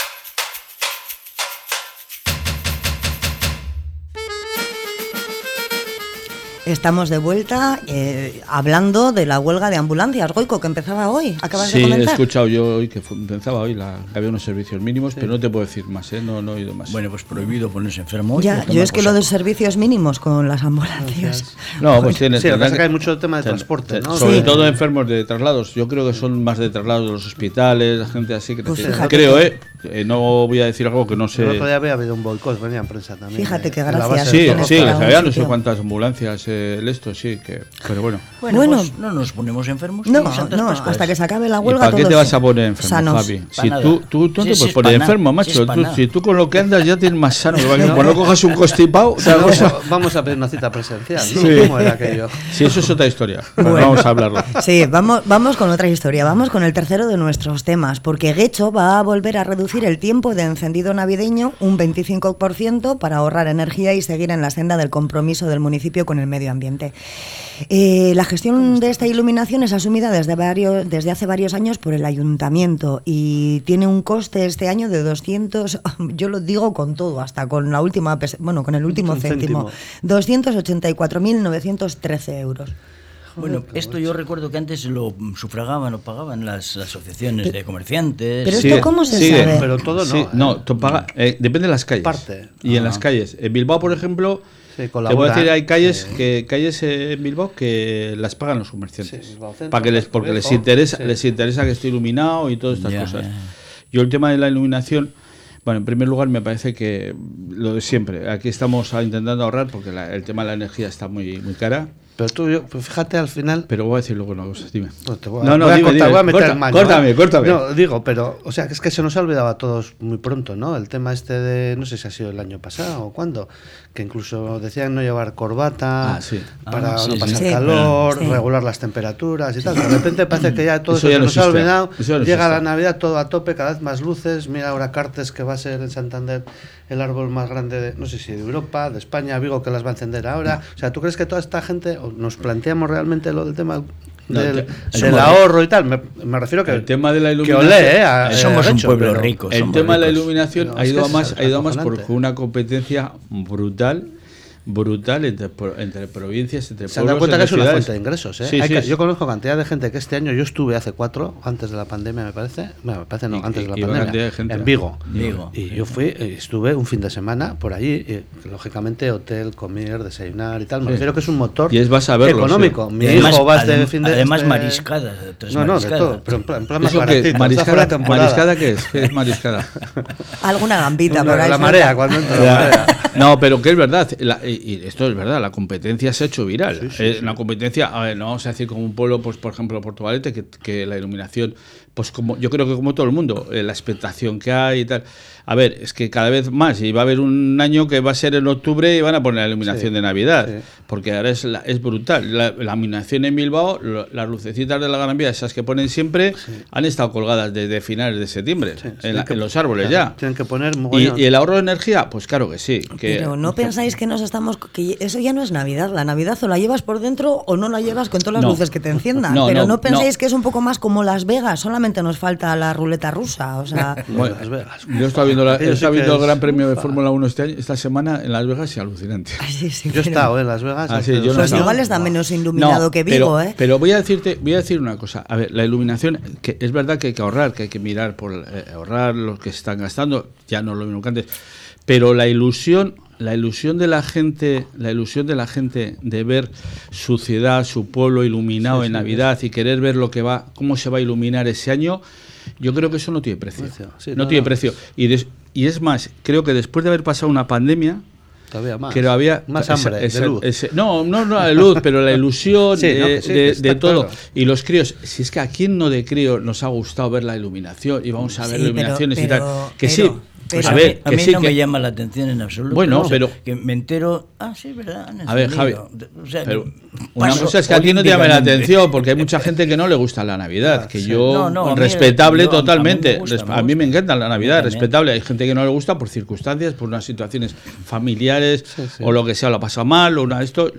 [6.64, 11.37] Estamos de vuelta eh, hablando de la huelga de ambulancias, Goico, que empezaba hoy.
[11.42, 12.12] Acabas sí, de he comentar.
[12.14, 15.40] escuchado yo hoy que fue- empezaba hoy, la, que había unos servicios mínimos, pero no
[15.40, 16.22] te puedo decir más, ¿eh?
[16.22, 16.92] no, no he oído más.
[16.92, 18.40] Bueno, pues prohibido ponerse enfermo.
[18.40, 21.57] Ya, yo es que lo de servicios mínimos con las ambulancias.
[21.81, 24.01] no, pues tiene, Sí, lo que tendrán que hay mucho tema de ten- transporte.
[24.03, 24.44] Sobre Sí.
[24.44, 25.75] todo enfermos de traslados.
[25.75, 28.79] Yo creo que son más de traslados de los hospitales, la gente así que Pues
[28.79, 29.59] necesita- creo, ¿eh?
[29.85, 31.42] Eh, No voy a decir algo que no sé.
[31.42, 33.40] El otro día había habido un boicot, venía en prensa también.
[33.40, 34.29] Fíjate de- que gracias.
[34.29, 38.02] Sí, Tienes sí, les había no sé cuántas ambulancias, eh, el esto, sí, que, pero
[38.02, 38.20] bueno.
[38.40, 38.76] Bueno, Bueno.
[38.78, 40.06] pues no nos ponemos enfermos.
[40.06, 41.80] No, no, hasta que se acabe la ¿Y huelga.
[41.86, 43.14] para qué te vas a poner enfermo, sanos.
[43.22, 43.42] Javi?
[43.50, 45.66] Si tú, tú, tú Sí, te sí, puedes es poner enfermo, macho.
[45.66, 47.58] Tú- si tú con lo que andas ya tienes más sano.
[47.82, 47.94] No.
[47.94, 49.66] cuando cojas un constipado, Vamos cosa.
[49.68, 51.40] a, vamos a pedir una cita presencial, ¿no?
[51.40, 51.48] Sí.
[51.62, 52.28] ¿Cómo era aquello?
[52.52, 53.40] Sí, eso es otra historia.
[53.56, 53.74] Bueno.
[53.74, 54.44] Vamos a hablarlo.
[54.60, 56.24] Sí, vamos, vamos con otra historia.
[56.24, 59.98] Vamos con el tercero de nuestros temas, porque Guecho va a volver a reducir el
[59.98, 64.90] tiempo de encendido navideño un 25% para ahorrar energía y seguir en la senda del
[64.90, 66.92] compromiso del municipio con el medio ambiente.
[67.68, 71.94] Eh, la gestión de esta iluminación es asumida desde, varios, desde hace varios años por
[71.94, 75.81] el ayuntamiento y tiene un coste este año de 200,
[76.16, 79.70] yo lo digo con todo, hasta con la última, bueno, con el último céntimo,
[80.02, 80.18] céntimo.
[81.22, 82.70] 284.913 euros.
[83.35, 88.44] Bueno, esto yo recuerdo que antes lo sufragaban o pagaban las asociaciones de comerciantes.
[88.44, 89.57] Pero Sí, esto cómo se sigue, sabe?
[89.59, 90.11] Pero todo no.
[90.11, 90.28] Sí, ¿eh?
[90.35, 92.05] no, tú paga- eh, depende de las calles.
[92.05, 92.50] Parte.
[92.62, 93.35] Y en las calles.
[93.40, 94.42] En Bilbao, por ejemplo,
[94.76, 98.35] Sí, te voy a decir, hay calles eh, que calles eh, en Bilbao que las
[98.35, 99.26] pagan los comerciantes.
[99.26, 101.04] Sí, Bilbao Centro, para que les, porque les interesa, sí.
[101.04, 103.22] les interesa que esté iluminado y todas estas cosas.
[103.26, 103.32] ya.
[103.92, 105.12] Yo el tema de la iluminación,
[105.64, 107.14] bueno, en primer lugar me parece que
[107.50, 108.30] lo de siempre.
[108.30, 111.88] Aquí estamos intentando ahorrar porque la- el tema de la energía está muy, muy cara.
[112.14, 113.64] Pero tú, yo, pues fíjate al final.
[113.66, 114.88] Pero voy a decir luego una cosa, dime.
[115.09, 116.11] No, te voy a, No, no, voy a dime, cortar, dime.
[116.11, 117.14] voy a meter Corta- el maño, córtame, ¿eh?
[117.14, 117.48] córtame.
[117.48, 120.18] No, digo, pero, o sea, que es que se nos ha olvidado a todos muy
[120.18, 120.77] pronto, ¿no?
[120.77, 123.48] El tema este de, no sé si ha sido el año pasado o cuándo,
[123.94, 126.42] que incluso decían no llevar corbata Ah, sí.
[126.64, 127.51] para Ah, sí, no pasar Sí.
[127.51, 128.27] calor, Sí.
[128.27, 129.75] regular las temperaturas y tal.
[129.75, 131.90] De repente parece que ya todo Eso eso, ya se no nos ha olvidado.
[131.98, 132.61] Eso ya no Llega la.
[132.61, 134.48] Navidad todo a tope, cada vez más luces.
[134.48, 136.44] Mira ahora Cartes que va a ser en Santander
[136.92, 139.85] el árbol más grande, de, no sé si de Europa, de España, Vigo que las
[139.85, 140.61] va a encender ahora.
[140.74, 143.83] O sea, ¿tú crees que toda esta gente, o nos planteamos realmente lo del tema
[144.28, 145.85] No, del, te- del somos- ahorro y tal?
[145.85, 147.66] Me, me refiero que El tema de la que iluminación.
[147.66, 148.02] olé, ¿eh?
[148.02, 149.50] a- Somos eh, un hecho, pueblo pero- rico.
[149.50, 151.62] El somos tema de la iluminación No, ha ido que a más, ha ido a
[151.62, 152.07] más acojonante.
[152.07, 154.09] por una competencia brutal,
[154.64, 158.40] brutal entre, entre provincias, entre Se han dado cuenta que es una fuente de ingresos.
[158.40, 158.46] ¿eh?
[158.48, 158.88] Sí, Hay sí, que- sí.
[158.88, 161.85] yo conozco cantidad de gente que este año, yo estuve hace cuatro, antes de la
[161.85, 164.55] pandemia me parece, bueno, me parece no, Y- antes de la pandemia, de gente.
[164.55, 164.98] en Vigo.
[165.07, 165.51] Vigo.
[165.53, 170.05] Y yo fui, eh, estuve un fin de semana por allí, y, lógicamente hotel, comer,
[170.05, 170.81] desayunar y tal.
[170.83, 170.92] Me Sí.
[170.92, 172.88] refiero que es un motor Y es vas a verlo, económico.
[172.88, 172.94] sí.
[172.94, 175.68] Mi además- hijo va este adem- fin de además este- mariscadas, tres No, no, de
[175.72, 175.98] mariscadas.
[175.98, 177.07] todo, pero en plan, en plan más ¿Eso qué?
[177.07, 177.29] baratito.
[177.29, 177.98] esta fue ¿Mariscada.
[178.09, 178.85] ¿Mariscada qué es?
[178.92, 179.66] ¿Qué es mariscada?
[180.42, 181.51] Alguna gambita por ahí.
[181.51, 182.87] la marea, cuando entra la marea.
[183.16, 186.26] No, pero que es verdad, la- y, y esto es verdad, la competencia se ha
[186.26, 186.90] hecho viral.
[186.98, 189.80] Eh, La competencia, a ver, no vamos a decir como un pueblo, pues por ejemplo
[189.80, 191.54] Portugalete, que, que la iluminación,
[191.94, 194.85] pues como yo creo que como todo el mundo, eh, la expectación que hay y
[194.85, 195.05] tal.
[195.44, 198.12] A ver, es que cada vez más, y va a haber un año que va
[198.12, 200.64] a ser en octubre y van a poner la iluminación Sí, de Navidad, sí.
[200.87, 202.33] porque ahora es, la- es brutal.
[202.38, 205.88] La, la iluminación en Bilbao, lo- las lucecitas de la Gran Vía, esas que ponen
[205.88, 206.35] siempre,
[206.70, 209.88] han estado colgadas desde finales de septiembre, Sí, en, tienen la- que- en los árboles
[209.88, 210.16] claro, ya.
[210.16, 212.81] Tienen que poner Y, y el ahorro de energía, pues claro que sí.
[212.96, 214.57] Que, Pero no pensáis que nos estamos.
[214.57, 215.92] que eso ya no es Navidad.
[215.92, 218.50] La Navidad o la llevas por dentro o no la llevas con todas las No.
[218.50, 219.35] luces que te enciendan.
[219.35, 220.18] No, Pero no, no, pensáis no.
[220.20, 221.59] que es un poco más como Las Vegas.
[221.59, 223.59] Solamente nos falta la ruleta rusa.
[223.59, 223.97] O sea.
[224.09, 224.87] Bueno, Las Vegas.
[224.88, 226.77] Yo estaba viendo, la, Aquello he estado sí que viendo el Gran Premio de.
[226.77, 229.33] Fórmula 1 este año, esta semana en Las Vegas y alucinante.
[229.40, 230.90] ay, sí, sí, Yo he estado en Las Vegas.
[230.90, 233.55] Ah, sí, yo no igual está menos iluminado No, que Vigo, pero, ¿eh?
[233.57, 235.25] Pero voy a decirte, voy a decir una cosa.
[235.29, 238.16] A ver, la iluminación, que es verdad que hay que ahorrar, que hay que mirar
[238.16, 241.27] por eh, ahorrar lo que se están gastando, ya no es lo mismo que antes.
[241.85, 246.50] Pero la ilusión, la ilusión de la gente, la ilusión de la gente de ver
[246.90, 250.90] su ciudad, su pueblo iluminado en Navidad y querer ver lo que va, cómo se
[250.90, 252.00] va a iluminar ese año.
[252.58, 253.64] yo creo que eso no tiene precio.
[253.78, 254.44] No, no, tiene no.
[254.44, 254.74] precio.
[254.96, 258.00] Y, des- y es más, creo que después de haber pasado una pandemia,
[258.50, 258.92] Todavía más.
[258.92, 260.42] que había Más hambre esa- de luz.
[260.72, 264.06] no, no, no la luz, pero la ilusión Sí, de, no, sí, de- de todo.
[264.06, 264.16] claro.
[264.35, 267.24] Y los críos, si es que a quién no de crío nos ha gustado ver
[267.24, 269.40] la iluminación y vamos a ver Sí, pero- iluminaciones y tal.
[269.78, 270.11] Que pero- sí,
[270.56, 272.28] pero- a a ver, mí, a que mí sí, no que- me llama la atención
[272.30, 272.74] en absoluto.
[272.74, 274.28] Bueno, O sea, pero- Que me entero.
[274.38, 275.08] Ah, sí, ¿verdad?
[275.08, 275.72] Han A ver, Javi.
[275.74, 275.90] O
[276.26, 276.64] sea, Pero
[277.14, 279.66] una cosa es que a ti no te llame la atención, porque hay mucha gente
[279.66, 281.06] que no le gusta la Navidad, que sí.
[281.06, 284.14] yo, No, no, a mí- respetable yo- a mí me totalmente, a mí me encanta
[284.16, 288.64] la Navidad, respetable, hay gente que no le gusta por circunstancias, por unas situaciones familiares
[288.66, 288.82] sí.
[289.02, 290.72] o lo que sea, lo ha pasado mal o una esto,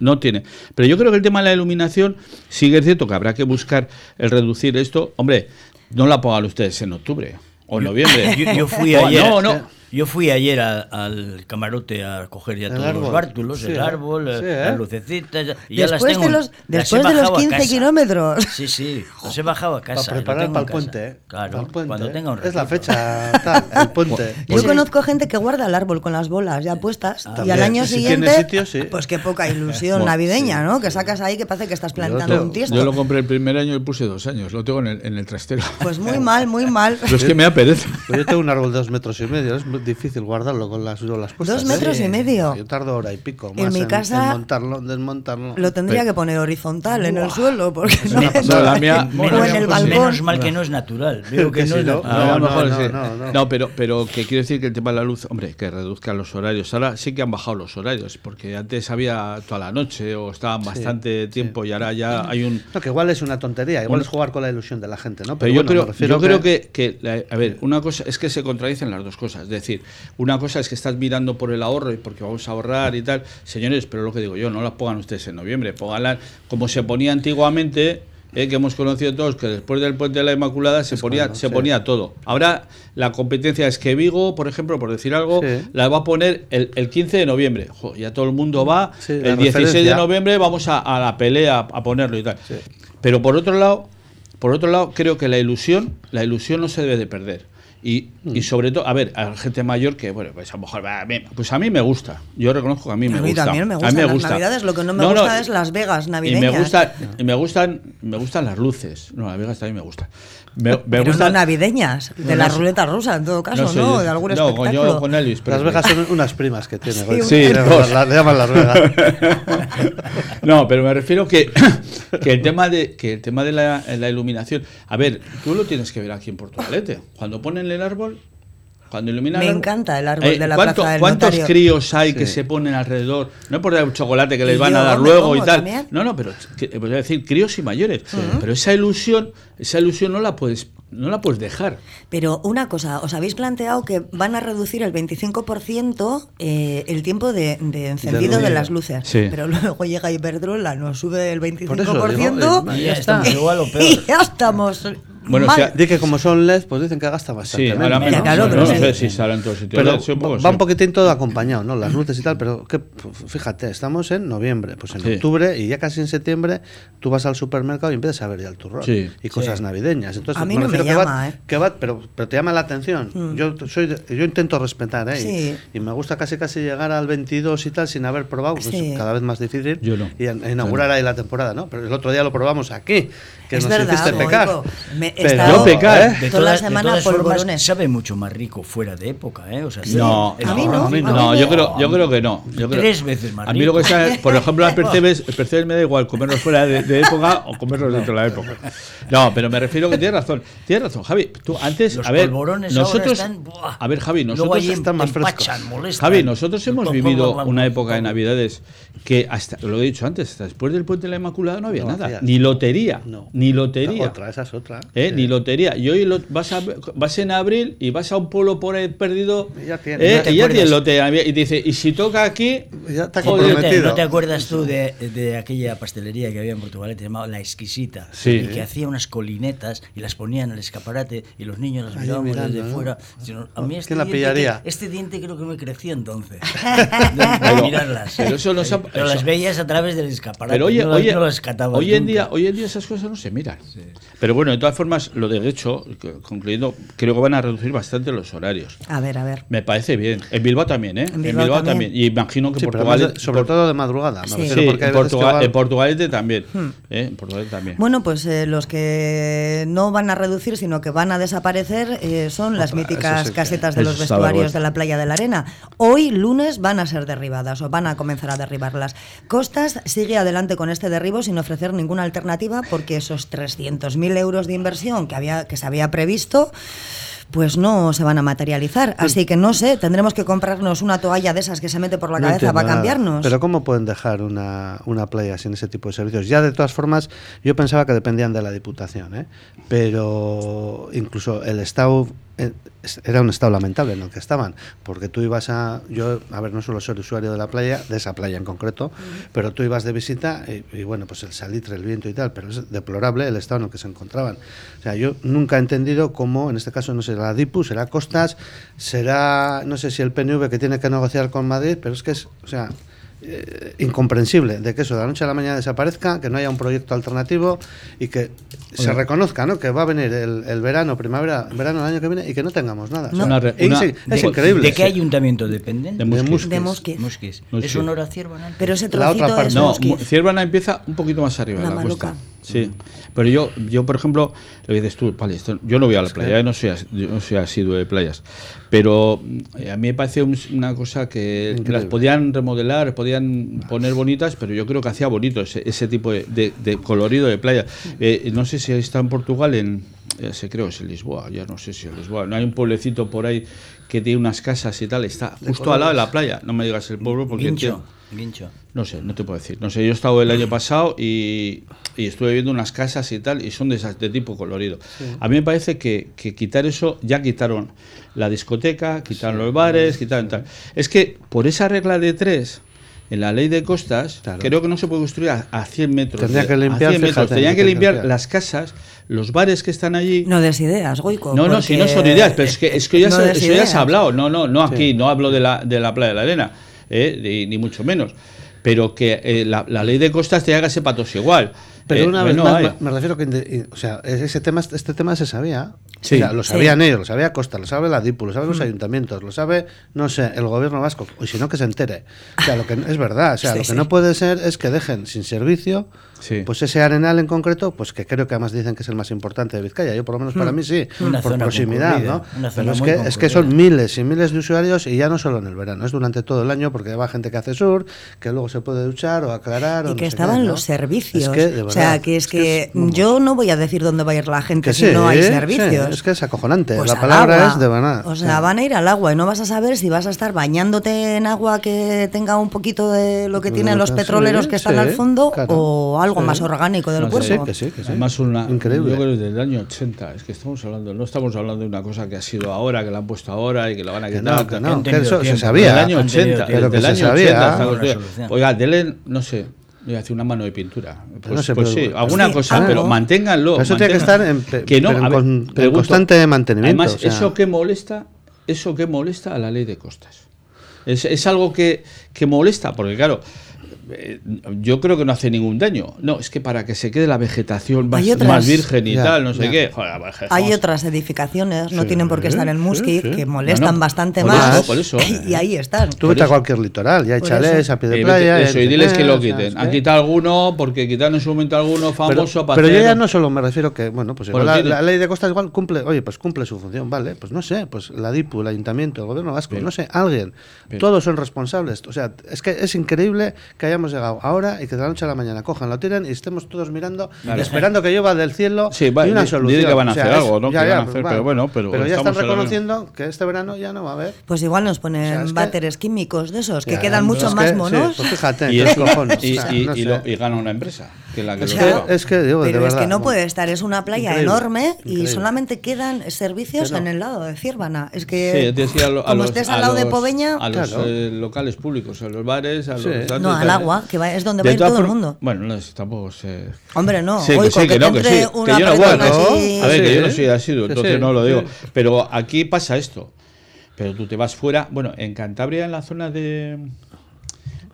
[0.00, 0.42] no tiene.
[0.74, 2.16] Pero yo creo que el tema de la iluminación
[2.48, 3.88] sigue es cierto que habrá que buscar
[4.18, 5.48] el reducir esto, hombre,
[5.90, 7.36] no la pongan ustedes en octubre
[7.68, 8.34] o en noviembre.
[8.36, 9.24] Yo, yo fui ayer.
[9.30, 9.77] No, no.
[9.90, 13.02] Yo fui ayer a- al camarote a coger ya El todos árbol.
[13.04, 13.80] los bártulos, Sí, el ¿eh?
[13.80, 14.74] árbol, Sí, las ¿eh?
[14.76, 15.46] lucecitas.
[15.46, 17.56] ya- Y ya las Después tengo, de los, las después de los bajado a 15
[17.56, 17.68] casa.
[17.68, 18.44] kilómetros.
[18.52, 20.02] Sí, sí, los he bajado a casa.
[20.04, 20.72] Para preparar para el casa.
[20.72, 21.16] puente, ¿eh?
[21.26, 22.10] Claro, Para el puente, cuando ¿eh?
[22.10, 22.68] tenga un Es la ratito.
[22.68, 24.34] fecha tal, el puente.
[24.40, 27.62] Yo Pues- conozco gente que guarda el árbol con las bolas ya puestas y al
[27.62, 28.82] año Si siguiente, tiene sitio, sí.
[28.90, 30.80] pues qué poca ilusión Bueno, navideña, ¿no?
[30.80, 32.74] Que sacas ahí que parece que estás plantando un tiesto.
[32.76, 35.16] Yo lo compré el primer año y puse dos años, lo tengo en el, en
[35.18, 35.62] el trastero.
[35.80, 36.98] Pues muy mal, muy mal.
[37.00, 37.88] Pero es que me da pereza.
[38.06, 40.84] Pues yo tengo un árbol de dos metros y medio, es muy difícil guardarlo con
[40.84, 41.62] las las puestas.
[41.62, 41.74] Dos ¿eh?
[41.74, 42.54] metros y medio.
[42.56, 45.54] Yo tardo hora y pico En más mi casa en montarlo, desmontarlo.
[45.56, 48.20] Lo tendría que poner horizontal en el suelo porque no.
[48.48, 49.88] No, la mía- o en el pues balcón.
[49.88, 51.22] menos mal que no es natural.
[51.30, 51.76] Veo que, Que no
[53.42, 53.46] sí.
[53.48, 56.34] pero, pero que quiero decir que el tema de la luz, hombre, que reduzcan los
[56.34, 56.72] horarios.
[56.74, 60.62] Ahora sí que han bajado los horarios, porque antes había toda la noche o estaban
[60.64, 62.62] bastante tiempo y ahora ya hay un...
[62.74, 64.96] No, que igual es una tontería, igual Un- es jugar con la ilusión de la
[64.96, 65.38] gente, ¿no?
[65.38, 68.18] Pero yo bueno, me creo, yo creo que, que la- a ver, una cosa es
[68.18, 69.42] que se contradicen las dos cosas.
[69.44, 69.67] Es decir,
[70.16, 73.02] una cosa es que estás mirando por el ahorro y porque vamos a ahorrar y
[73.02, 73.22] tal.
[73.44, 76.82] Señores, pero lo que digo yo, no las pongan ustedes en noviembre, pónganlas como se
[76.82, 78.02] ponía antiguamente.
[78.34, 81.34] eh, que hemos conocido todos que después del puente de la Inmaculada se ponía cuando,
[81.40, 81.52] se sí.
[81.52, 82.14] ponía todo.
[82.26, 85.66] Ahora la competencia es que Vigo, por ejemplo, por decir algo, Sí.
[85.72, 87.68] la va a poner el, el 15 de noviembre.
[87.70, 88.92] Jo, ya todo el mundo va.
[88.98, 92.36] Sí, el 16 de noviembre vamos a, a la pelea a ponerlo y tal.
[93.00, 93.88] Pero por otro lado,
[94.38, 97.46] por otro lado, creo que la ilusión, la ilusión no se debe de perder.
[97.82, 98.36] Y, Mm.
[98.36, 100.84] y sobre todo, a ver, a la gente mayor que, bueno, pues a lo mejor,
[100.84, 102.20] va, a mí- pues a mí me gusta.
[102.36, 103.44] Yo reconozco que a mí me a mí gusta.
[103.44, 104.28] también me A gustan mí me las gusta.
[104.30, 106.52] navidades, lo que no me No, no, gusta es Las Vegas y navideñas.
[106.52, 109.12] me gusta, y me gustan, me gustan las luces.
[109.14, 110.08] No, las Vegas también me gustan.
[110.60, 112.58] Me, me Pero no navideñas, de No, la no sé.
[112.58, 113.68] ruleta rusa en todo caso, ¿no?
[113.68, 114.94] sé, yo- de algún no, con- espectáculo.
[114.94, 115.40] yo con Elvis.
[115.40, 116.98] pero Las Vegas son unas primas que tiene.
[117.22, 117.90] Sí, Le llaman dos.
[117.90, 118.78] las- le llaman Las Vegas.
[120.42, 121.50] No, pero me refiero que,
[122.22, 124.62] que el tema de que el tema de la, la iluminación.
[124.86, 127.00] A ver, tú lo tienes que ver aquí en Portugalete.
[127.16, 128.18] Cuando ponen el árbol,
[128.90, 129.40] cuando iluminan.
[129.40, 131.46] Me el árbol- encanta el árbol de la ¿cuánto- Plaza del ¿Cuántos Notario?
[131.46, 133.30] críos hay que se ponen alrededor?
[133.50, 135.56] No por dar un chocolate que les van a dar luego y tal.
[135.56, 135.86] también.
[135.90, 138.02] No, no, pero que- voy a decir críos y mayores.
[138.40, 141.78] Pero esa ilusión, esa ilusión no la puedes, no la puedes dejar.
[142.08, 147.32] Pero una cosa, ¿os habéis planteado que van a reducir el 25% eh, el tiempo
[147.32, 149.06] de, de encendido de, las luces?
[149.06, 149.26] Sí.
[149.30, 153.22] Pero luego llega Iberdrola, nos sube el 25% Por eso digo, eh, Y ya está.
[153.26, 154.86] y ya estamos
[155.28, 155.56] Bueno, o mal.
[155.56, 157.66] sea, Di que como son LED, pues dicen que gasta bastante.
[157.66, 158.04] Sí, menos, ahora ¿no?
[158.06, 158.22] menos.
[158.22, 159.82] claro, no, pero no sé si sale en todos sitios.
[159.82, 160.46] Pero Sí, un poco, va sí.
[160.46, 161.76] un poquitín todo acompañado, ¿no?
[161.76, 162.80] Las luces y tal, pero que,
[163.26, 165.14] fíjate, estamos en noviembre, pues en Sí.
[165.14, 166.60] octubre y ya casi en septiembre
[167.00, 169.10] tú vas al supermercado y empiezas a ver ya el turrón Sí.
[169.22, 170.16] y cosas navideñas.
[170.16, 171.34] Entonces, A mí no refiero me que llama, va, ¿eh?
[171.46, 173.36] que va- pero, pero te llama la atención.
[173.36, 175.20] Yo soy de- yo intento respetar, ¿eh?
[175.20, 175.56] Y- Sí.
[175.74, 178.94] Y, me gusta casi casi llegar al 22 y tal sin haber probado, pues Sí.
[178.96, 179.78] cada vez más difícil.
[179.80, 180.10] Yo no.
[180.18, 181.68] Y inaugurar ahí la temporada, ¿no?
[181.68, 183.10] Pero el otro día lo probamos aquí,
[183.48, 184.48] que Es nos verdad, hiciste pecar.
[184.98, 186.16] Me- he Pero- estado Yo pecar, ¿eh?
[186.20, 187.62] De toda la todas, de semana todas formas, polvorones.
[187.62, 189.64] sabe mucho más rico fuera de época, ¿eh?
[189.64, 191.12] O sea, No, A mí no, a mí no.
[191.12, 192.44] No, me- yo creo, yo creo que no.
[192.56, 193.88] Yo creo- Tres veces más A mí lo que rico.
[193.88, 194.74] sea, por ejemplo, las
[195.36, 198.56] percebes, me da igual comerlos fuera de, de época o comerlos dentro de la época.
[199.10, 200.42] No, pero me refiero que tienes razón.
[200.66, 201.30] Tienes razón, Javi.
[201.44, 203.76] Tú antes, Los a ver, polvorones ahora nosotros, están, buah.
[203.78, 205.70] a ver, Javi, nosotros están más empachan, frescos.
[205.70, 206.06] molestan.
[206.10, 208.08] Javi, nosotros hemos vivido una época de.
[208.08, 208.62] Navidades
[209.04, 211.84] que hasta, lo he dicho antes, hasta después del puente de la Inmaculada no había
[211.84, 213.28] No nada, ni lotería, No.
[213.32, 214.04] ni lotería.
[214.06, 214.80] Otra, esa es otra.
[214.94, 215.07] ¿Eh?
[215.10, 215.14] Sí.
[215.16, 215.76] Ni lotería.
[215.76, 216.62] Y hoy lo- vas, a,
[216.94, 220.16] vas en abril y vas a un pueblo por ahí perdido Y ya tiene- ¿eh?
[220.18, 220.54] no te y ya acuerdas.
[220.54, 221.22] tienes lotería.
[221.26, 224.64] Y dice, y si toca aquí, Ya está Sí, ¿no, te, no te acuerdas tú
[224.64, 228.08] de, de aquella pastelería que había en Portugal que se llamaba La Exquisita?
[228.12, 228.30] Sí.
[228.30, 232.00] Y que hacía unas colinetas y las ponían en el escaparate y los niños las
[232.00, 232.74] mirábamos desde ¿no?
[232.74, 232.98] fuera.
[233.22, 234.04] Sino, a mí este ¿Quién la
[234.34, 236.38] diente este diente creo que me creció entonces.
[237.16, 238.14] De, mirarlas.
[238.16, 240.52] pero eso no se Pero eso- las veías a través del escaparate.
[240.54, 242.86] Pero oye, no, las- oye, no las catabas hoy en día, hoy en día esas
[242.86, 243.58] cosas no se miran.
[244.20, 245.84] Pero bueno, de todas formas formas, lo de hecho,
[246.22, 248.76] concluyendo, creo que van a reducir bastante los horarios.
[248.88, 249.44] A ver, a ver.
[249.50, 250.20] Me parece bien.
[250.30, 251.06] En Bilbao también, ¿eh?
[251.12, 251.94] En Bilbao también.
[251.94, 253.12] Y imagino que Sí, Portugal.
[253.14, 254.22] de- sobre por- todo de madrugada.
[254.26, 254.48] Sí.
[254.48, 256.44] Sí, porque en, Portugal, va- en Portugalete también.
[256.90, 257.08] ¿eh?
[257.08, 257.76] En Portugalete también.
[257.78, 262.30] Bueno, pues eh, los que no van a reducir, sino que van a desaparecer, eh,
[262.30, 265.44] son las míticas que- casetas de los vestuarios de la playa de la Arena.
[265.76, 268.96] Hoy, lunes, van a ser derribadas o van a comenzar a derribarlas.
[269.28, 274.54] Costas sigue adelante con este derribo sin ofrecer ninguna alternativa porque esos 300.000 euros de
[274.54, 274.77] inversión
[275.08, 276.50] que, había, que se había previsto
[277.30, 278.96] pues no se van a materializar.
[278.98, 282.10] Así que no sé, tendremos que comprarnos una toalla de esas que se mete por
[282.10, 282.76] la No cabeza para nada.
[282.76, 283.22] cambiarnos.
[283.22, 286.26] Pero ¿cómo pueden dejar una, una playa sin ese tipo de servicios?
[286.26, 287.10] Ya de todas formas,
[287.44, 289.26] yo pensaba que dependían de la Diputación, ¿eh?
[289.68, 292.12] pero incluso el Estado es-
[293.04, 296.52] era un estado lamentable en el que estaban, porque tú ibas a, yo, a ver,
[296.52, 298.92] no suelo ser usuario de la playa, de esa playa en concreto,
[299.32, 302.32] pero tú ibas de visita y, y bueno, pues el salitre, el viento y tal,
[302.32, 304.38] pero es deplorable el estado en el que se encontraban.
[304.78, 307.86] O sea, yo nunca he entendido cómo, en este caso, no sé, la DIPU, será
[307.86, 308.36] Costas,
[308.76, 312.12] será, no sé si el PNV que tiene que negociar con Madrid, pero es que
[312.12, 312.68] es, o sea,
[313.22, 316.48] eh, incomprensible de que eso de la noche a la mañana desaparezca, que no haya
[316.50, 317.58] un proyecto alternativo
[317.98, 318.30] y que
[318.72, 319.58] se reconozca, ¿no?
[319.58, 322.42] Que va a venir el, el verano, primavera, verano del año que viene y que
[322.42, 323.10] no tengamos nada.
[323.12, 324.62] O sea, Una re- es, una- es de- increíble.
[324.62, 325.98] ¿De qué ayuntamiento dependen?
[325.98, 327.42] De Musquis.
[327.50, 327.66] De.
[327.66, 328.52] ¿Es honor a Ciervana?
[328.58, 331.70] Pero ese La otra trocito parte- es No, Ciervana empieza un poquito más arriba La
[331.70, 332.14] de la costa.
[332.40, 332.70] Sí,
[333.14, 336.02] pero yo, yo por ejemplo, lo que dices tú, vale, esto- yo no voy a
[336.02, 338.22] la playa, no soy, yo no soy asiduo de playas,
[338.70, 339.20] pero
[339.58, 341.72] eh, a mí me parece un- una cosa que Increíble.
[341.72, 343.07] las podían remodelar, podían
[343.68, 347.26] poner bonitas, pero yo creo que hacía bonito ese, ese tipo de, de- de colorido
[347.26, 347.66] de playa.
[348.00, 349.84] Eh, no sé si está en Portugal, en,
[350.32, 353.08] se creo es en Lisboa, ya no sé si en Lisboa, no hay un pueblecito
[353.10, 353.44] por ahí
[353.88, 356.64] que tiene unas casas y tal, está justo al lado de la playa, no me
[356.64, 357.44] digas el pueblo porque...
[357.46, 357.82] Guincho.
[358.10, 358.50] Guincho.
[358.72, 359.58] no sé, no te puedo decir.
[359.60, 363.18] No sé, yo he estado el año pasado y, y estuve viendo unas casas y
[363.18, 364.78] tal, y son de, esas, de tipo colorido.
[365.20, 367.68] A mí me parece que, que quitar eso, ya quitaron
[368.14, 370.44] la discoteca, quitaron los bares, quitaron tal.
[370.74, 372.62] Es que por esa regla de tres,
[373.10, 374.38] en la ley de costas, Claro.
[374.40, 376.20] creo que no se puede construir a, a 100 metros.
[376.20, 377.14] Tendría que limpiar, 100 metros.
[377.14, 378.08] fíjate, Tenían que tendría que limpiar limpiar.
[378.08, 378.74] las casas,
[379.08, 380.24] los bares que están allí.
[380.26, 381.34] No des ideas, Goico.
[381.34, 383.52] No, no, si no son ideas, pero es que, es que ya, No se, eso
[383.54, 384.12] ya se ha hablado.
[384.12, 386.50] No, no, no aquí, no hablo de la, de la playa de la arena,
[386.90, 388.12] eh, ni, ni mucho menos.
[388.62, 391.52] Pero que eh, la, la ley de costas te haga ese patos igual.
[391.86, 392.70] Pero Eh, una vez no más, hay.
[392.80, 395.72] me, refiero que, o sea, ese tema, este tema se sabía.
[396.00, 396.16] Sí.
[396.16, 396.50] O sea, lo Sí.
[396.52, 399.66] sabían ellos, lo sabía Costa, lo sabe la DIPU, lo saben los ayuntamientos, lo sabe,
[399.94, 402.04] no sé, el gobierno vasco, y si no que se entere.
[402.38, 403.74] O sea, lo que es verdad, o sea, Sí, lo que sí.
[403.76, 405.88] no puede ser es que dejen sin servicio,
[406.20, 406.42] Sí.
[406.44, 409.12] pues ese arenal en concreto, pues que creo que además dicen que es el más
[409.12, 409.94] importante de Vizcaya.
[409.94, 412.24] Yo por lo menos para mí sí, Una por proximidad, ¿no?
[412.56, 415.38] Pero es que, es que son miles y miles de usuarios y ya no solo
[415.38, 417.86] en el verano, es durante todo el año porque va gente que hace sur,
[418.18, 420.48] que luego se puede duchar o aclarar o Y no que estaban qué, ¿no?
[420.48, 421.22] los servicios.
[421.22, 424.10] Es que, de o sea, que es, que, yo no voy a decir dónde va
[424.12, 425.87] a ir la gente si sí, no hay servicios.
[425.90, 426.76] Es que es acojonante.
[426.76, 427.48] Pues la al palabra agua.
[427.52, 428.06] es de verdad.
[428.06, 428.42] O sea, Sí.
[428.42, 431.16] van a ir al agua y no vas a saber si vas a estar bañándote
[431.16, 434.56] en agua que tenga un poquito de lo que tienen los que petroleros sí, que
[434.56, 435.54] están sí, al fondo claro.
[435.54, 436.26] o algo Sí.
[436.26, 437.44] más orgánico del No cuerpo.
[437.44, 437.88] Que sí, que sí.
[437.90, 438.90] Además, una, Increíble.
[438.90, 441.82] yo creo desde el año 80, es que estamos hablando, no estamos hablando de una
[441.82, 444.08] cosa que ha sido ahora, que la han puesto ahora y que la van a
[444.08, 444.34] Que quitar.
[444.34, 445.68] no, que no, que tenido eso se sabía.
[445.74, 446.52] Del año Han tenido 80, tiempo.
[446.60, 447.24] Pero que desde el se año sabía.
[447.30, 447.94] 80 hasta Una los días.
[447.96, 448.28] resolución.
[448.32, 449.46] Oiga, denle, no sé,
[449.92, 451.04] voy a una mano de pintura.
[451.20, 452.68] Pues, no sé, pues pero- sí, alguna Sí, cosa, algo.
[452.68, 453.52] pero manténganlo.
[453.54, 456.98] Pero eso tiene que estar en que no, ver, con- pregunto, constante mantenimiento, Además, o
[456.98, 457.10] sea.
[457.10, 458.06] eso que molesta,
[458.46, 460.20] eso que molesta a la ley de costas.
[460.86, 463.20] Es, es algo que, que molesta, porque claro,
[463.90, 464.20] eh,
[464.60, 465.94] yo creo que no hace ningún daño.
[466.00, 468.94] No, es que para que se quede la vegetación más, Hay otras- más virgen y
[468.94, 469.50] Ya, tal, no sé ya.
[469.50, 469.70] qué.
[469.72, 473.10] Joder, Hay otras edificaciones, no Sí, tienen por qué estar en sí, Musquit, sí.
[473.10, 474.56] que molestan No, no, bastante por más.
[474.56, 474.98] eso, por eso.
[475.26, 475.90] Y ahí están.
[475.90, 478.40] Tú vete a cualquier litoral, ya hay chalés a pie de Eh, playa.
[478.40, 479.58] eso, y diles que lo sea, quiten.
[479.58, 482.94] Han quitado alguno porque quitaron en su momento alguno Pero, famoso para pero yo ya
[482.94, 486.02] no solo me refiero que, bueno, pues igual la, ley de costas igual cumple, oye,
[486.02, 489.32] pues cumple su función, vale, pues no sé, pues la DIPU, el ayuntamiento, el gobierno
[489.32, 489.64] vasco, Bien.
[489.64, 490.32] no sé, alguien,
[490.68, 490.80] Bien.
[490.80, 491.82] todos son responsables.
[491.86, 495.04] O sea, es que es increíble que hayamos llegado ahora y que de la noche
[495.04, 497.40] a la mañana cojan, lo tiren y estemos todos mirando, Claro.
[497.40, 499.64] esperando que llueva del cielo Sí, va- y una solución.
[499.64, 500.50] que van a O sea, hacer algo, ¿no?
[500.50, 501.10] ya, Que ya, van a pues hacer, va.
[501.10, 504.14] pero bueno, pero ya están reconociendo que este verano ya no va a haber.
[504.26, 507.04] Pues igual nos ponen O sea, es que- váteres químicos de esos, que Ya, quedan
[507.04, 507.96] pero mucho es más monos.
[507.96, 509.22] Sí, pues fíjate, y, eso- cojones.
[509.22, 509.88] y- o sea, y- no y sé.
[509.88, 511.84] lo- y gana una empresa que la que Es lo que, lleva.
[511.88, 514.32] es que, digo, de Pero es que verdad, no puede estar, es una playa Increíble,
[514.32, 515.06] enorme y increíble.
[515.08, 517.90] solamente quedan servicios en el lado de Ciervana.
[517.92, 520.84] Es que como los, estés al lado de Poveña, a los Claro.
[520.86, 522.88] eh, locales públicos, a los bares, a Sí.
[523.08, 525.18] los no, al agua, que va- es donde va a ir todo el formas- mundo.
[525.20, 526.46] Bueno, no, tampoco sé.
[526.74, 528.08] Hombre, no, Sí, que Goico, sí, que que no, que sí.
[528.10, 531.12] Que yo no bueno, así- A ver, que yo no soy asiduo, entonces sí, no
[531.12, 531.40] lo digo.
[531.42, 531.68] sí.
[531.72, 533.12] Pero aquí pasa esto.
[533.76, 536.58] Pero tú te vas fuera, bueno, en Cantabria, en la zona de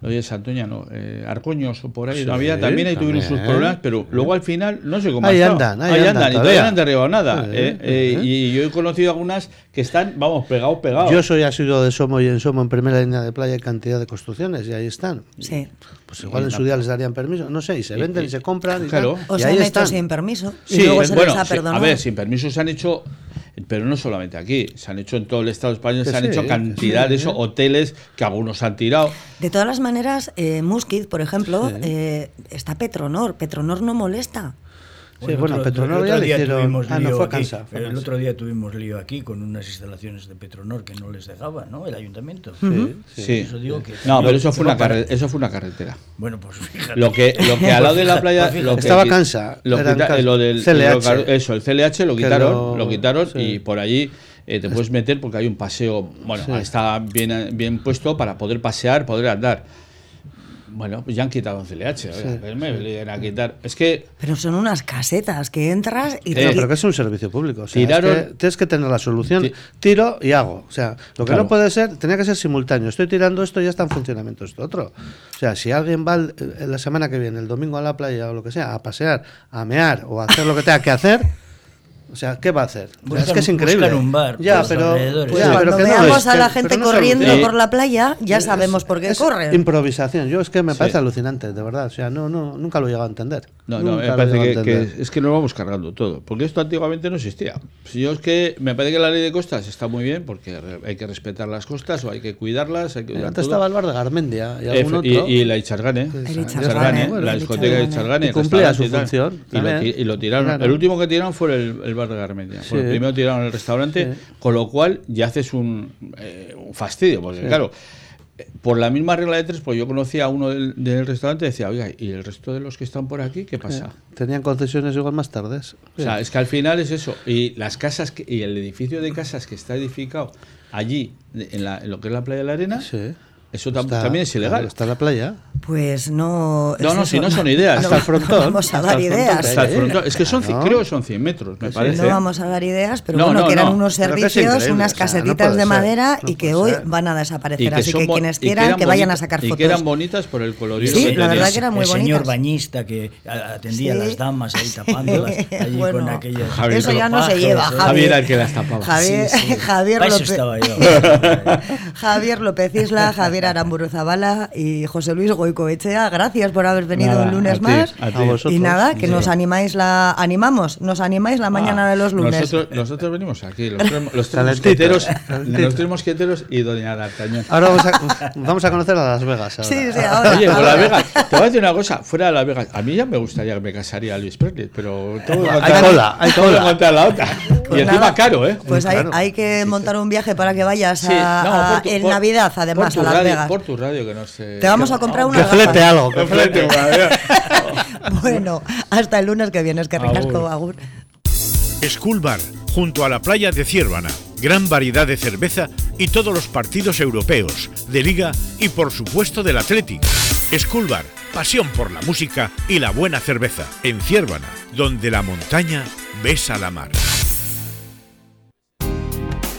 [0.05, 3.79] Oye, Santoña, no, eh, Arcoños o por ahí, Sí, todavía también ahí tuvieron sus problemas,
[3.81, 5.53] pero luego al final no sé cómo ha Ahí estado.
[5.55, 6.63] andan, ahí andan, andan y todavía.
[6.63, 7.49] no han derribado nada.
[7.51, 8.19] Eh, eh.
[8.23, 11.11] Y yo he conocido algunas que están, vamos, pegados, pegados.
[11.11, 13.99] Yo soy asiduo de Somo y en Somo, en primera línea de playa, hay cantidad
[13.99, 15.23] de construcciones y ahí están.
[15.39, 15.69] Sí.
[16.07, 18.41] Pues igual en su día les darían permiso, no sé, y se venden y, se
[18.41, 18.85] compran.
[18.85, 19.15] Y, claro.
[19.15, 19.85] tal, O y se ahí han están.
[19.85, 21.77] hecho sin permiso y Sí, luego eh, se bueno, les ha perdonado.
[21.77, 23.03] a ver, sin permiso se han hecho,
[23.69, 26.25] pero no solamente aquí, se han hecho en todo el Estado español, Que se han
[26.25, 27.23] sí, hecho cantidad de sí.
[27.23, 29.11] esos hoteles que algunos han tirado.
[29.41, 31.75] De todas las maneras, eh, Musquiz, por ejemplo, Sí.
[31.83, 33.35] eh, está Petronor.
[33.37, 34.55] Petronor no molesta.
[35.33, 37.17] Sí, bueno, el otro- Petronor el ya otro le día hicieron- tuvimos ah, no, lío
[37.17, 40.95] fue aquí, fue El otro día tuvimos lío aquí con unas instalaciones de Petronor que
[40.95, 41.87] no les dejaba, ¿no?
[41.87, 42.53] El ayuntamiento.
[42.61, 43.33] Sí, Sí.
[43.41, 45.97] Eso digo que- No, pero eso fue, una carre- eso fue una carretera.
[46.19, 46.99] Bueno, pues fíjate.
[46.99, 48.45] Lo que, lo que al lado de la Pues playa.
[48.49, 51.15] fíjate, lo que Estaba Cansa, Lo, quita- lo del CLH.
[51.15, 53.39] lo- eso, el CLH lo quitaron, lo- lo, quitaron sí.
[53.39, 54.11] y por allí
[54.47, 56.03] eh, te puedes meter porque hay un paseo.
[56.27, 56.53] Bueno, Sí.
[56.53, 59.65] está bien, bien puesto para poder pasear, poder andar.
[60.77, 62.11] Bueno, pues ya han quitado el CLH.
[62.11, 63.55] oiga, pues me vienen a quitar.
[63.63, 66.83] Es que Pero son unas casetas que entras y Eh, te- No, pero que es
[66.85, 67.63] un servicio público.
[67.63, 69.43] O sea, es Tiraron- que tienes que tener la solución.
[69.45, 70.65] Ti- Tiro y hago.
[70.69, 71.45] O sea, lo que Claro.
[71.45, 72.89] no puede ser, tenía que ser simultáneo.
[72.89, 74.93] Estoy tirando esto y ya está en funcionamiento esto otro.
[74.97, 76.35] O sea, si alguien va el-
[76.67, 79.23] la semana que viene, el domingo a la playa o lo que sea, a pasear,
[79.53, 81.21] a mear o a hacer lo que tenga que hacer.
[82.13, 82.91] O sea, ¿qué va a hacer?
[83.09, 83.93] O sea, es que es increíble.
[83.95, 84.93] un bar Ya, pero.
[85.29, 88.17] Pues ya, pero que no veamos es, a la gente no corriendo por la playa,
[88.21, 89.53] ya sabemos por qué Es corren.
[89.55, 90.29] Improvisación.
[90.29, 90.79] Yo es que me Sí.
[90.79, 91.87] parece alucinante, de verdad.
[91.87, 93.47] O sea, no, no, nunca lo he llegado a entender.
[93.67, 96.21] No, no, Nunca me parece que, es que nos vamos cargando todo.
[96.21, 97.55] Porque esto antiguamente no existía.
[97.85, 100.59] Si yo es que me parece que la ley de costas está muy bien porque
[100.87, 102.97] hay que respetar las costas o hay que cuidarlas.
[102.97, 103.55] Hay que cuidar Antes todo.
[103.55, 105.29] estaba el bar de Garmendia y algún Efe- y, otro.
[105.29, 108.33] y la Ichargane, la Ichargane, discoteca de Ichargane.
[108.33, 110.63] Cumplía su función, Y lo, tiraron.
[110.63, 112.63] El último que tiraron fue el, el bar de Garmendia.
[112.63, 112.77] Sí.
[112.77, 114.21] primero tiraron el restaurante, Sí.
[114.39, 117.71] con lo cual ya haces un, eh, un fastidio, porque claro,
[118.63, 121.49] por la misma regla de tres, pues yo conocía a uno del, del restaurante y
[121.51, 123.93] decía, oiga, ¿y el resto de los que están por aquí qué pasa?
[124.15, 125.77] Tenían concesiones igual más tardes.
[125.97, 127.15] O sea, es que al final es eso.
[127.27, 130.33] Y las casas que- y el edificio de casas que está edificado
[130.73, 133.13] allí, en, la- en lo que es la playa de la arena, Sí.
[133.55, 134.67] Eso tam- Está- también es ilegal.
[134.67, 135.35] Está en la playa.
[135.65, 136.77] Pues no.
[136.79, 137.07] No, no, eso.
[137.07, 137.77] si no son ideas.
[137.81, 138.31] No, Hasta el frontón.
[138.39, 139.43] no vamos a dar ideas.
[139.43, 140.05] de Hasta el frontón.
[140.07, 142.03] Es que son, ci- creo que son 100 metros, me parece.
[142.03, 143.73] No vamos a dar ideas, pero No, bueno, no, que eran no.
[143.75, 146.83] unos servicios, unas o sea, no casetitas de ser, madera no y que hoy ser.
[146.85, 147.69] van a Y desaparecer.
[147.73, 149.59] que Así que quienes y que quieran eran que vayan a sacar Y fotos.
[149.59, 152.03] que eran bonitas por el colorido Sí, que la verdad que eran muy el señor
[152.21, 152.27] bonitas.
[152.27, 157.25] bañista que atendía a las damas ahí tapándolas allí Bueno, con aquellas Eso ya no
[157.25, 157.63] se lleva.
[157.63, 157.81] Javier.
[157.81, 158.85] Javier era el que las tapaba.
[158.85, 159.31] Javier,
[160.11, 160.39] López.
[161.95, 167.25] Javier López Isla, Javier Aramburu Zabala y José Luis Goicoechea, gracias por haber venido Nada,
[167.25, 167.95] un lunes a ti, más.
[168.01, 168.15] a ti.
[168.17, 168.53] A vosotros.
[168.53, 169.13] y nada, que Sí.
[169.13, 172.41] nos animáis la animamos, nos animáis la mañana Ah, de los lunes.
[172.41, 175.59] Nosotros, nosotros venimos aquí, los tres, los tres mosqueteros, calentito.
[175.61, 177.45] los tres mosqueteros y Doña D'Artagnan.
[177.49, 179.59] Ahora vamos a, vamos a conocer a Las Vegas.
[179.59, 179.69] Ahora.
[179.69, 180.31] Sí, sí, ahora.
[180.31, 180.67] Oye, por ahora.
[180.73, 183.07] Las Vegas, te voy a decir una cosa, fuera de Las Vegas, a mí ya
[183.07, 186.93] me gustaría que me casaría Luis Presley, pero tengo que Hay contar, cola, hay cola.
[186.93, 187.27] la otra.
[187.69, 188.59] Pues y encima nada, caro, ¿eh?
[188.67, 189.11] Pues hay, Claro.
[189.15, 192.03] hay que montar un viaje para que vayas Sí, a, no, a- por tu- en
[192.03, 193.49] por- Navidad, además, a Las radio, Vegas.
[193.49, 194.59] Por tu radio, que no sé.
[194.61, 196.11] Te vamos a comprar una Que flete algo.
[196.11, 196.69] que flete.
[198.21, 200.51] Bueno, hasta el lunes que viene, es que ricasco, Agur.
[200.51, 200.77] agur.
[201.89, 202.39] School Bar,
[202.75, 204.11] junto a la playa de Ciérvana.
[204.41, 205.69] Gran variedad de cerveza
[205.99, 210.03] y todos los partidos europeos, de liga y por supuesto del Athletic.
[210.59, 213.65] School Bar, pasión por la música y la buena cerveza.
[213.83, 215.85] En Ciérvana, donde la montaña
[216.23, 216.91] besa la mar.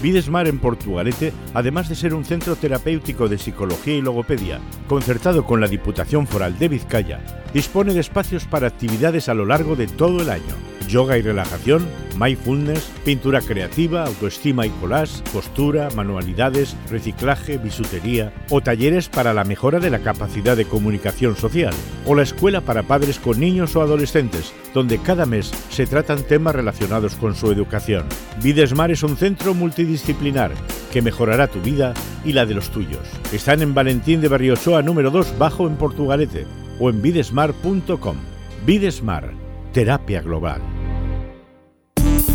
[0.05, 5.59] Videsmar en Portugalete, además de ser un centro terapéutico de psicología y logopedia, concertado con
[5.59, 7.19] la Diputación Foral de Vizcaya,
[7.55, 10.74] dispone de espacios para actividades a lo largo de todo el año.
[10.88, 11.88] Yoga y relajación,
[12.19, 19.79] mindfulness, pintura creativa, autoestima y collage, costura, manualidades, reciclaje, bisutería o talleres para la mejora
[19.79, 21.73] de la capacidad de comunicación social
[22.05, 26.55] o la escuela para padres con niños o adolescentes, donde cada mes se tratan temas
[26.55, 28.05] relacionados con su educación.
[28.41, 30.51] Videsmar es un centro multidisciplinar
[30.91, 33.07] que mejorará tu vida y la de los tuyos.
[33.33, 36.45] Están en Valentín de Berriosoa número 2 bajo en Portugalete
[36.79, 38.17] o en videsmar.com.
[38.65, 39.31] Videsmar,
[39.73, 40.74] terapia global.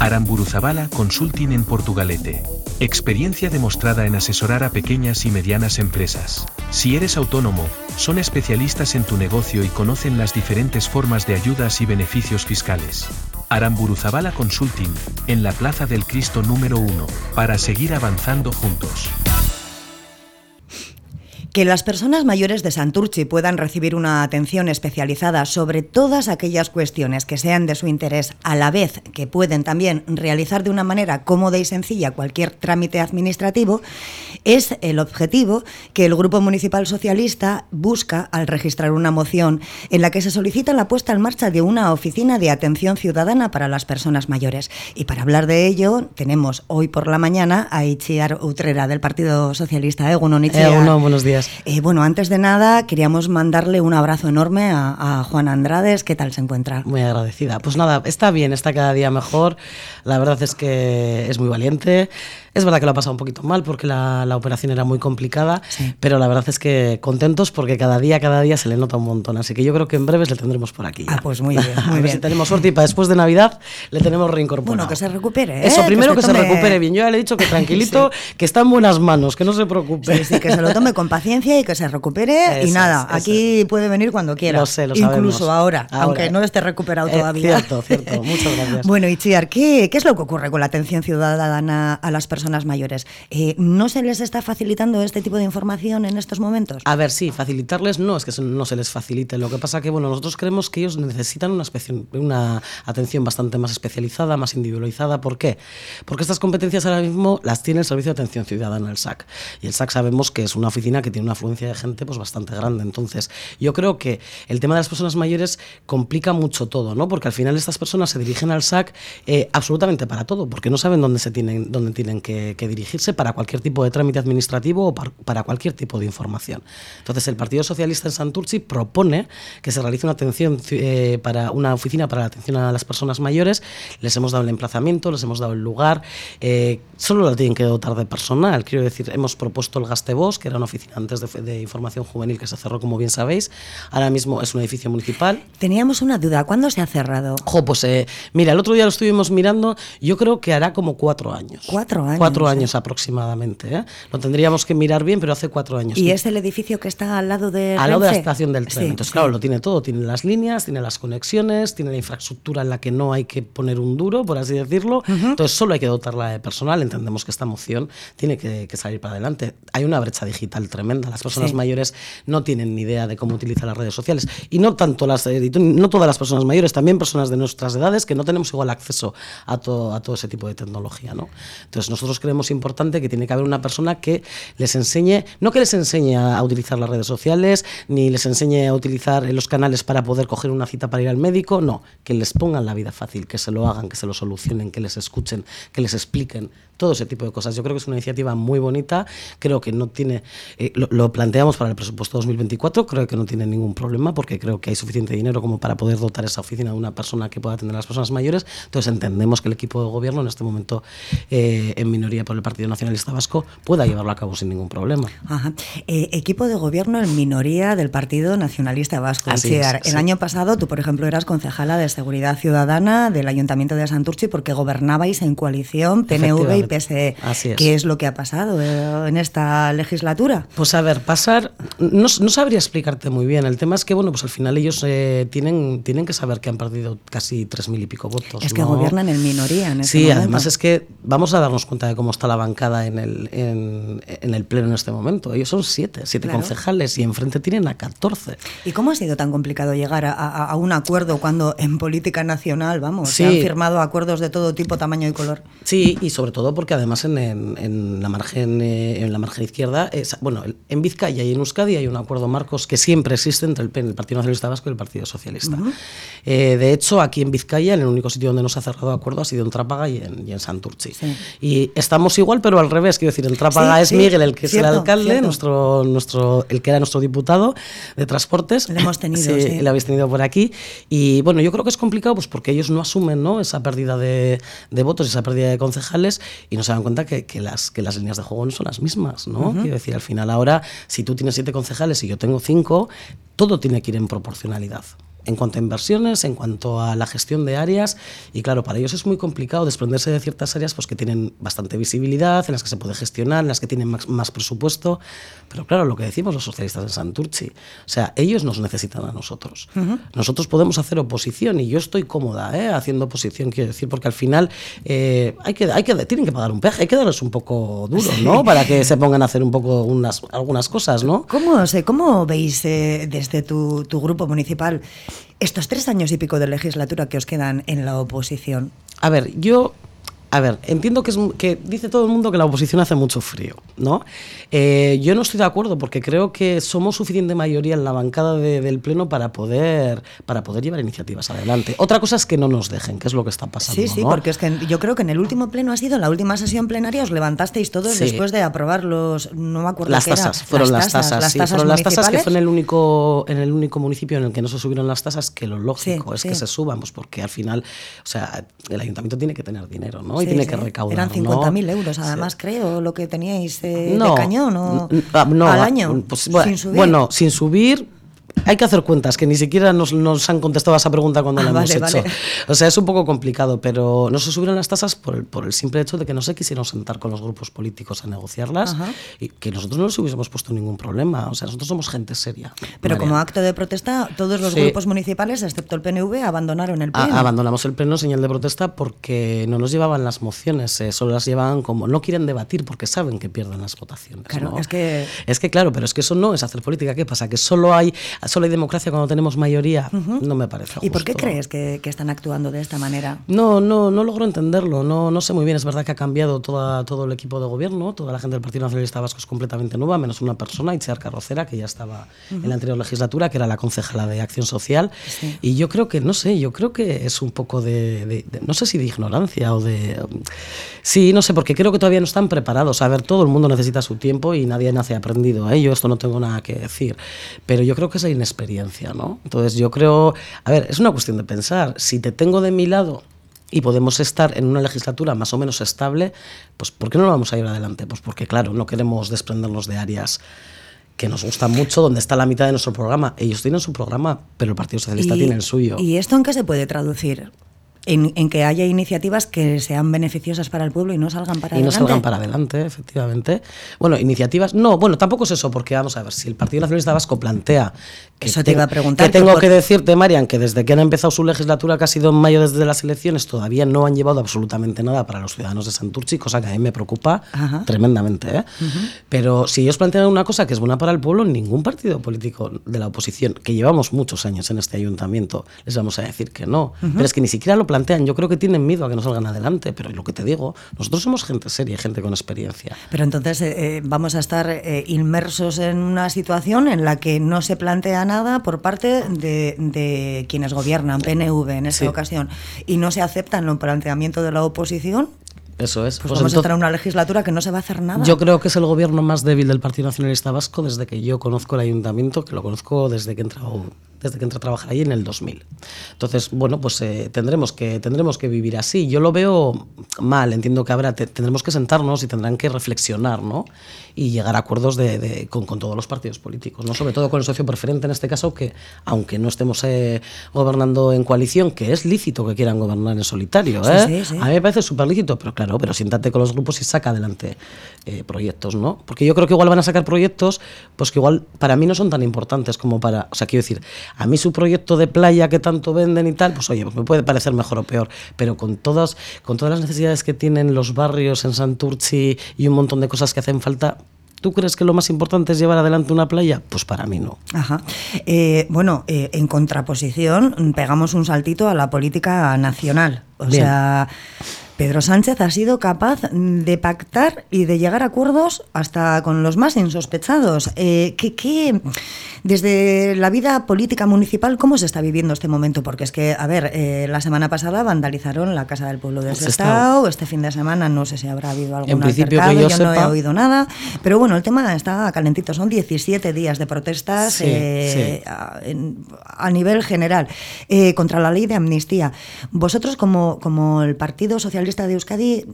[0.00, 2.42] Aramburuzabala Consulting en Portugalete.
[2.80, 6.46] Experiencia demostrada en asesorar a pequeñas y medianas empresas.
[6.70, 11.82] Si eres autónomo, son especialistas en tu negocio y conocen las diferentes formas de ayudas
[11.82, 13.08] y beneficios fiscales.
[13.50, 14.94] Aramburuzabala Consulting,
[15.26, 19.10] en la Plaza del Cristo número 1, para seguir avanzando juntos.
[21.52, 27.24] Que las personas mayores de Santurchi puedan recibir una atención especializada sobre todas aquellas cuestiones
[27.24, 31.24] que sean de su interés, a la vez que pueden también realizar de una manera
[31.24, 33.82] cómoda y sencilla cualquier trámite administrativo,
[34.44, 40.12] es el objetivo que el Grupo Municipal Socialista busca al registrar una moción en la
[40.12, 43.84] que se solicita la puesta en marcha de una oficina de atención ciudadana para las
[43.84, 44.70] personas mayores.
[44.94, 49.52] Y para hablar de ello, tenemos hoy por la mañana a Itziar Utrera del Partido
[49.54, 50.12] Socialista.
[50.12, 51.39] Egunon, Egunon, buenos días.
[51.64, 56.04] Eh, bueno, antes de nada, queríamos mandarle un abrazo enorme a, a, Juan Andrades.
[56.04, 56.82] ¿Qué tal se encuentra?
[56.84, 57.58] Muy agradecida.
[57.58, 59.56] Pues nada, está bien, está cada día mejor.
[60.04, 62.10] La verdad es que es muy valiente.
[62.52, 64.98] Es verdad que lo ha pasado un poquito mal porque la, la operación era muy
[64.98, 65.94] complicada, sí.
[66.00, 69.04] pero la verdad es que contentos porque cada día, cada día se le nota un
[69.04, 69.36] montón.
[69.36, 71.04] Así que yo creo que en breves le tendremos por aquí.
[71.04, 71.14] Ya.
[71.14, 71.70] Ah, pues muy bien.
[71.80, 72.16] Muy a ver bien.
[72.16, 73.58] si tenemos suerte y para después de Navidad
[73.90, 74.76] le tenemos reincorporado.
[74.76, 75.60] Bueno, que se recupere.
[75.60, 75.66] ¿eh?
[75.66, 76.94] Eso, primero que, se, recupere bien.
[76.94, 78.34] Yo ya le he dicho que tranquilito, sí.
[78.36, 80.18] que está en buenas manos, que no se preocupe.
[80.18, 82.60] Sí, sí, que se lo tome con paciencia y que se recupere.
[82.60, 84.60] Eso y nada, es, aquí puede venir cuando quiera.
[84.60, 85.40] Lo sé, lo Incluso sabemos.
[85.40, 87.58] ahora, ahora, aunque no esté recuperado eh, todavía.
[87.58, 88.22] Cierto, cierto.
[88.22, 88.86] Muchas gracias.
[88.90, 92.39] Bueno, Itziar, ¿qué, ¿qué es lo que ocurre con la atención ciudadana a las personas
[92.64, 93.06] mayores?
[93.30, 96.82] Eh, ¿No se les está facilitando este tipo de información en estos momentos?
[96.84, 99.38] A ver, sí, facilitarles no es que no se les facilite.
[99.38, 101.64] Lo que pasa que, bueno, nosotros creemos que ellos necesitan una,
[102.12, 105.20] una atención bastante más especializada, más individualizada.
[105.20, 105.58] ¿Por qué?
[106.04, 109.26] Porque estas competencias ahora mismo las tiene el Servicio de Atención Ciudadana, el SAC.
[109.60, 112.18] Y el SAC sabemos que es una oficina que tiene una afluencia de gente pues
[112.18, 112.82] bastante grande.
[112.82, 117.08] Entonces, yo creo que el tema de las personas mayores complica mucho todo, ¿no?
[117.08, 118.94] Porque al final estas personas se dirigen al SAC
[119.26, 123.12] eh, absolutamente para todo, porque no saben dónde se tienen, dónde tienen que, que dirigirse
[123.12, 126.62] para cualquier tipo de trámite administrativo o para, para, cualquier tipo de información.
[126.98, 129.28] Entonces, el Partido Socialista en Santurci propone
[129.62, 133.20] que se realice una atención eh, para una oficina para la atención a las personas
[133.20, 133.62] mayores.
[134.00, 136.02] Les hemos dado el emplazamiento, les hemos dado el lugar.
[136.40, 138.64] Eh, solo la tienen que dotar de personal.
[138.64, 142.38] Quiero decir, hemos propuesto el Gastebos, que era una oficina antes de, de, información juvenil
[142.38, 143.50] que se cerró, como bien sabéis.
[143.90, 145.42] Ahora mismo es un edificio municipal.
[145.58, 146.44] Teníamos una duda.
[146.44, 147.36] ¿Cuándo se ha cerrado?
[147.44, 149.76] Jo, pues eh, mira, el otro día lo estuvimos mirando.
[150.00, 151.64] Yo creo que hará como cuatro años.
[151.66, 152.18] Cuatro años.
[152.20, 153.74] Cuatro años aproximadamente.
[153.74, 153.84] ¿eh?
[154.12, 155.98] Lo tendríamos que mirar bien, pero hace cuatro años.
[155.98, 158.66] ¿Y es el edificio que está al lado de Al lado de la estación del
[158.66, 158.84] tren.
[158.84, 159.12] Sí, Entonces, sí.
[159.12, 159.82] claro, lo tiene todo.
[159.82, 163.42] Tiene las líneas, tiene las conexiones, tiene la infraestructura en la que no hay que
[163.42, 164.98] poner un duro, por así decirlo.
[164.98, 165.30] Uh -huh.
[165.30, 166.82] Entonces, solo hay que dotarla de personal.
[166.82, 169.54] Entendemos que esta moción tiene que, que salir para adelante.
[169.72, 171.08] Hay una brecha digital tremenda.
[171.10, 171.56] Las personas sí.
[171.56, 171.94] mayores
[172.26, 174.28] no tienen ni idea de cómo utilizar las redes sociales.
[174.50, 178.14] Y no tanto las, no todas las personas mayores, también personas de nuestras edades que
[178.14, 179.14] no tenemos igual acceso
[179.46, 181.28] a todo, a todo ese tipo de tecnología, ¿no?
[181.64, 184.22] Entonces, nosotros creemos importante que tiene que haber una persona que
[184.56, 188.74] les enseñe, no que les enseñe a utilizar las redes sociales, ni les enseñe a
[188.74, 192.32] utilizar los canales para poder coger una cita para ir al médico, no, que les
[192.32, 195.44] pongan la vida fácil, que se lo hagan, que se lo solucionen, que les escuchen,
[195.72, 196.50] que les expliquen
[196.80, 197.54] todo ese tipo de cosas.
[197.54, 199.06] Yo creo que es una iniciativa muy bonita,
[199.38, 200.22] creo que no tiene,
[200.56, 204.38] eh, lo, lo, planteamos para el presupuesto 2024, creo que no tiene ningún problema porque
[204.38, 207.38] creo que hay suficiente dinero como para poder dotar esa oficina de una persona que
[207.38, 210.42] pueda atender a las personas mayores, entonces entendemos que el equipo de gobierno en este
[210.42, 210.82] momento
[211.30, 215.06] eh, en minoría por el Partido Nacionalista Vasco pueda llevarlo a cabo sin ningún problema.
[215.26, 215.52] Ajá.
[215.86, 219.30] Eh, equipo de gobierno en minoría del Partido Nacionalista Vasco.
[219.30, 219.96] Así es, el sí.
[219.96, 224.54] año pasado tú, por ejemplo, eras concejala de Seguridad Ciudadana del Ayuntamiento de Santurchi porque
[224.54, 227.16] gobernabais en coalición PNV y PSE.
[227.22, 227.56] Así es.
[227.56, 230.46] ¿Qué es lo que ha pasado eh, en esta legislatura?
[230.54, 233.44] Pues a ver, pasar, no, no, sabría explicarte muy bien.
[233.44, 236.48] El tema es que, bueno, pues al final ellos eh, tienen, tienen que saber que
[236.48, 238.44] han perdido casi tres mil y pico votos.
[238.44, 238.68] Es que ¿no?
[238.68, 240.20] gobiernan en minoría en este Sí, momento.
[240.22, 244.02] además es que vamos a darnos cuenta de cómo está la bancada en el, en,
[244.06, 245.34] en el pleno en este momento.
[245.34, 246.40] Ellos son siete, siete Claro.
[246.40, 248.36] concejales y enfrente tienen a 14.
[248.64, 252.22] ¿Y cómo ha sido tan complicado llegar a, a- a un acuerdo cuando en política
[252.24, 255.42] nacional, vamos, se han firmado acuerdos de todo tipo, tamaño y color?
[255.64, 259.44] Sí, y sobre todo porque además en, en- en la margen eh, en la margen
[259.44, 263.46] izquierda, es- bueno, en Vizcaya y en Euskadi hay un acuerdo marcos que siempre existe
[263.46, 265.56] entre el, Partido Nacionalista Vasco y el Partido Socialista.
[266.26, 268.90] Eh, de hecho, aquí en Vizcaya, en el único sitio donde no se ha cerrado
[268.92, 270.92] acuerdo ha sido en Trápaga y en, y en Santurchi.
[270.92, 271.16] Sí.
[271.40, 274.34] Y estamos igual, pero al revés, quiero decir, en Trápaga Sí, es sí, Miguel el
[274.34, 275.24] que es cierto, el alcalde, cierto.
[275.24, 277.54] nuestro, nuestro, el que era nuestro diputado
[277.96, 278.68] de transportes.
[278.68, 279.60] Le hemos tenido, sí.
[279.62, 280.52] le habéis tenido por aquí.
[280.90, 283.40] Y bueno, yo creo que es complicado pues porque ellos no asumen ¿no?
[283.40, 284.40] esa pérdida de,
[284.70, 286.20] de votos, esa pérdida de concejales
[286.50, 288.66] y no se dan cuenta que, que las, que las líneas de juego no son
[288.66, 289.28] las mismas.
[289.28, 289.52] ¿no?
[289.52, 292.88] Quiero decir, al final ahora, si tú tienes siete concejales y yo tengo cinco,
[293.36, 294.84] todo tiene que ir en proporcionalidad.
[295.24, 297.96] En cuanto a inversiones, en cuanto a la gestión de áreas.
[298.32, 301.76] Y claro, para ellos es muy complicado desprenderse de ciertas áreas pues, que tienen bastante
[301.76, 305.00] visibilidad, en las que se puede gestionar, en las que tienen más, más presupuesto.
[305.48, 309.12] Pero claro, lo que decimos los socialistas en Santurci, o sea, ellos nos necesitan a
[309.12, 309.68] nosotros.
[310.14, 312.68] Nosotros podemos hacer oposición y yo estoy cómoda ¿eh?
[312.68, 314.48] haciendo oposición, quiero decir, porque al final
[314.84, 317.88] eh, hay que, hay que, tienen que pagar un peaje, hay que darles un poco
[317.90, 318.44] duro, ¿no?
[318.44, 321.26] Para que se pongan a hacer un poco unas, algunas cosas, ¿no?
[321.26, 324.80] ¿Cómo, cómo veis eh, desde tu, tu grupo municipal
[325.40, 328.70] estos tres años y pico de legislatura que os quedan en la oposición?
[329.00, 329.74] A ver, yo
[330.32, 333.20] a ver, entiendo que, es, que dice todo el mundo que la oposición hace mucho
[333.20, 334.04] frío, ¿no?
[334.52, 338.36] Eh, yo no estoy de acuerdo porque creo que somos suficiente mayoría en la bancada
[338.36, 341.74] de, del Pleno para poder, para poder llevar iniciativas adelante.
[341.78, 343.80] Otra cosa es que no nos dejen, que es lo que está pasando.
[343.82, 346.08] Sí, sí, porque es que yo creo que en el último Pleno ha sido, la
[346.08, 348.04] última sesión plenaria, os levantasteis todos Sí.
[348.04, 351.56] después de aprobar los, no me acuerdo Las tasas, fueron las tasas, las sí, tasas
[351.56, 354.42] fueron las tasas que fue en el único en el único municipio en el que
[354.42, 357.22] no se subieron las tasas, que lo lógico Sí, es que se suban, pues porque
[357.22, 357.64] al final,
[358.04, 360.19] o sea, el ayuntamiento tiene que tener dinero, ¿no?
[360.20, 360.50] Y Sí, tiene sí.
[360.50, 361.42] que recaudar, Eran ¿no?
[361.42, 365.60] 50.000 euros, además, creo, lo que teníais eh, No, de cañón o ah, no, al
[365.60, 366.76] año, pues, bueno, sin subir.
[366.76, 367.88] Bueno, sin subir.
[368.44, 371.40] Hay que hacer cuentas, que ni siquiera nos, nos han contestado a esa pregunta cuando
[371.40, 371.80] Ah, la hemos hecho.
[371.80, 372.04] vale.
[372.48, 375.44] O sea, es un poco complicado, pero no se subieron las tasas por el, por
[375.44, 378.74] el simple hecho de que no se quisieron sentar con los grupos políticos a negociarlas
[378.74, 378.88] Ajá.
[379.20, 381.28] y que nosotros no les hubiésemos puesto ningún problema.
[381.30, 382.52] O sea, nosotros somos gente seria.
[382.80, 382.98] Pero María.
[382.98, 384.60] como acto de protesta, todos los Sí.
[384.62, 387.18] grupos municipales, excepto el PNV, abandonaron el A- pleno.
[387.18, 391.12] abandonamos el pleno en señal de protesta porque no nos llevaban las mociones, eh, solo
[391.12, 394.26] las llevaban como no quieren debatir porque saben que pierden las votaciones.
[394.26, 394.58] Claro, ¿no?
[394.58, 396.94] es que Es que claro, pero es que eso no es hacer política.
[396.94, 397.28] ¿Qué pasa?
[397.28, 397.92] Que solo hay,
[398.26, 399.88] solo hay democracia cuando tenemos mayoría.
[399.92, 400.80] No me parece.
[400.82, 401.26] ¿Y por qué justo.
[401.26, 403.18] crees que, que están actuando de esta manera?
[403.26, 404.82] No, no, no logro entenderlo.
[404.82, 405.56] No, no sé muy bien.
[405.56, 407.94] Es verdad que ha cambiado toda, todo el equipo de gobierno.
[407.94, 411.46] Toda la gente del Partido Nacionalista Vasco es completamente nueva, menos una persona, Itziar Carrocera,
[411.46, 414.90] que ya estaba en la anterior legislatura, que era la concejala de Acción Social.
[415.42, 418.40] Y yo creo que, no sé, yo creo que es un poco de, de- de-
[418.46, 419.98] no sé si de ignorancia o de...
[420.82, 422.82] Sí, no sé, porque creo que todavía no están preparados.
[422.82, 425.50] A ver, todo el mundo necesita su tiempo y nadie nace aprendido.
[425.50, 425.60] ¿eh?
[425.60, 426.96] Yo esto no tengo nada que decir.
[427.46, 429.18] Pero yo creo que es inexperiencia, ¿no?
[429.24, 430.14] Entonces yo creo...
[430.44, 431.74] A ver, es una cuestión de pensar.
[431.76, 433.02] Si te tengo de mi lado
[433.50, 436.12] y podemos estar en una legislatura más o menos estable,
[436.56, 437.86] pues ¿por qué no lo vamos a ir adelante?
[437.86, 440.20] Pues porque, claro, no queremos desprendernos de áreas
[440.96, 443.14] que nos gustan mucho, donde está la mitad de nuestro programa.
[443.16, 445.76] Ellos tienen su programa, pero el Partido Socialista tiene el suyo.
[445.78, 447.32] ¿Y esto en qué se puede traducir?
[447.86, 451.56] En, en que haya iniciativas que sean beneficiosas para el pueblo y no salgan para
[451.56, 451.78] y no adelante.
[451.78, 453.40] salgan para adelante, efectivamente.
[453.78, 454.52] Bueno, iniciativas.
[454.52, 457.72] No, bueno, tampoco es eso, porque vamos a ver, si el Partido Nacionalista Vasco plantea.
[458.20, 460.72] Eso te iba a preguntar, Que tengo que por- que decirte, Marian, que desde que
[460.74, 463.96] han empezado su legislatura, que ha sido en mayo desde las elecciones, todavía no han
[463.96, 467.62] llevado absolutamente nada para los ciudadanos de Santurci, cosa que a mí me preocupa Ajá.
[467.66, 468.28] tremendamente.
[468.38, 468.44] ¿eh?
[469.08, 472.50] Pero si ellos plantean una cosa que es buena para el pueblo, ningún partido político
[472.66, 476.46] de la oposición, que llevamos muchos años en este ayuntamiento, les vamos a decir que
[476.46, 476.72] no.
[476.80, 478.06] Pero es que ni siquiera lo plantean.
[478.06, 479.72] Yo creo que tienen miedo a que no salgan adelante.
[479.72, 482.76] Pero lo que te digo, nosotros somos gente seria, gente con experiencia.
[482.90, 487.18] Pero entonces eh, eh, vamos a estar eh, inmersos en una situación en la que
[487.20, 491.86] no se plantea nada por parte de, de quienes gobiernan, PNV en esta Sí.
[491.86, 492.28] ocasión,
[492.66, 495.08] y no se aceptan los planteamientos de la oposición,
[495.60, 495.98] Eso es.
[495.98, 498.04] pues, Pues vamos a estar en una legislatura que no se va a hacer nada.
[498.04, 501.18] Yo creo que es el gobierno más débil del Partido Nacionalista Vasco desde que yo
[501.18, 503.64] conozco el ayuntamiento, que lo conozco desde que he entrado,
[504.00, 505.44] desde que entré a trabajar ahí en el 2000.
[505.92, 508.88] Entonces, bueno, pues eh, tendremos, que, tendremos que vivir así.
[508.88, 509.66] Yo lo veo
[510.00, 513.44] mal, entiendo que habrá, te- tendremos que sentarnos y tendrán que reflexionar, ¿no?
[513.94, 516.72] Y llegar a acuerdos de, de- con, con todos los partidos políticos, ¿no?
[516.72, 518.54] Sobre todo con el socio preferente en este caso, que
[518.86, 520.00] aunque no estemos eh,
[520.32, 523.84] gobernando en coalición, que es lícito que quieran gobernar en solitario, Sí, ¿eh?
[523.86, 524.16] sí, sí.
[524.18, 526.90] A mí me parece súper lícito, pero claro, pero siéntate con los grupos y saca
[526.90, 527.36] adelante
[527.86, 528.82] eh, proyectos, ¿no?
[528.86, 530.40] Porque yo creo que igual van a sacar proyectos,
[530.76, 533.08] pues que igual para mí no son tan importantes como para.
[533.10, 533.62] O sea, quiero decir,
[533.96, 536.84] a mí su proyecto de playa que tanto venden y tal, pues oye, pues me
[536.84, 540.74] puede parecer mejor o peor, pero con todas, con todas las necesidades que tienen los
[540.74, 543.78] barrios en Santurci y un montón de cosas que hacen falta.
[544.20, 546.42] ¿Tú crees que lo más importante es llevar adelante una playa?
[546.50, 547.16] Pues para mí no.
[547.32, 547.62] Ajá.
[548.04, 553.04] Eh, bueno, eh, en contraposición, pegamos un saltito a la política nacional.
[553.16, 553.42] O Bien.
[553.42, 553.88] sea,
[554.60, 559.38] Pedro Sánchez ha sido capaz de pactar y de llegar a acuerdos hasta con los
[559.38, 560.50] más insospechados.
[560.54, 561.62] Eh, ¿qué, qué-
[562.24, 565.62] desde la vida política municipal, ¿cómo se está viviendo este momento?
[565.62, 569.14] Porque es que, a ver, eh, la semana pasada vandalizaron la Casa del Pueblo de
[569.14, 569.26] Sestao.
[569.46, 572.64] Sestao, este fin de semana no sé si habrá habido algún principio que altercado, yo
[572.66, 573.48] no he sepa- oído nada,
[573.82, 578.06] pero bueno, el tema está calentito, son 17 días de protestas Sí, eh, sí.
[578.06, 580.06] a, en- a nivel general
[580.50, 581.92] eh, contra la ley de amnistía.
[582.32, 585.24] Vosotros como, como el Partido Socialista de Euskadi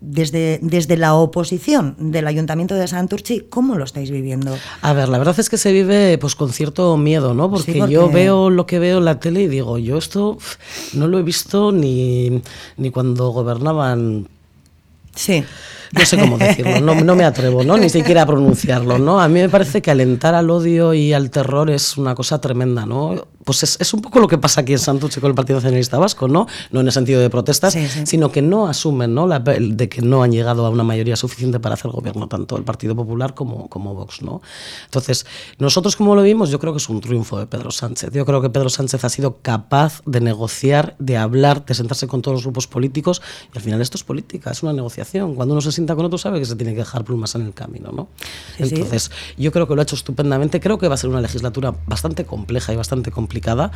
[0.00, 4.56] desde, desde la oposición del Ayuntamiento de Santurchi, ¿cómo lo estáis viviendo?
[4.82, 7.50] A ver, la verdad es que se vive pues con cierto miedo, ¿no?
[7.50, 10.38] Porque, yo veo lo que veo en la tele y digo, yo esto
[10.92, 12.42] no lo he visto ni,
[12.76, 14.28] ni cuando gobernaban.
[15.14, 15.44] Sí
[15.94, 17.76] no sé cómo decirlo, no, no, me atrevo, ¿no?
[17.76, 19.20] Ni siquiera a pronunciarlo, ¿no?
[19.20, 22.84] A mí me parece que alentar al odio y al terror es una cosa tremenda,
[22.86, 23.26] ¿no?
[23.44, 26.28] Pues es, un poco lo que pasa aquí en Santurce con el Partido Nacionalista Vasco,
[26.28, 26.46] ¿no?
[26.70, 29.26] No en el sentido de protestas, sino que no asumen, ¿no?
[29.26, 32.64] La, de que no han llegado a una mayoría suficiente para hacer gobierno, tanto el
[32.64, 34.40] Partido Popular como, como Vox, ¿no?
[34.86, 35.26] Entonces,
[35.58, 38.10] nosotros como lo vimos, yo creo que es un triunfo de Pedro Sánchez.
[38.12, 42.22] Yo creo que Pedro Sánchez ha sido capaz de negociar, de hablar, de sentarse con
[42.22, 43.20] todos los grupos políticos,
[43.52, 45.34] y al final esto es política, es una negociación.
[45.34, 47.52] Cuando uno se sienta con otro sabe que se tiene que dejar plumas en el
[47.52, 48.08] camino, ¿no?
[48.58, 50.60] Entonces, yo creo que lo ha hecho estupendamente.
[50.60, 53.70] Creo que va a ser una legislatura bastante compleja y bastante complicada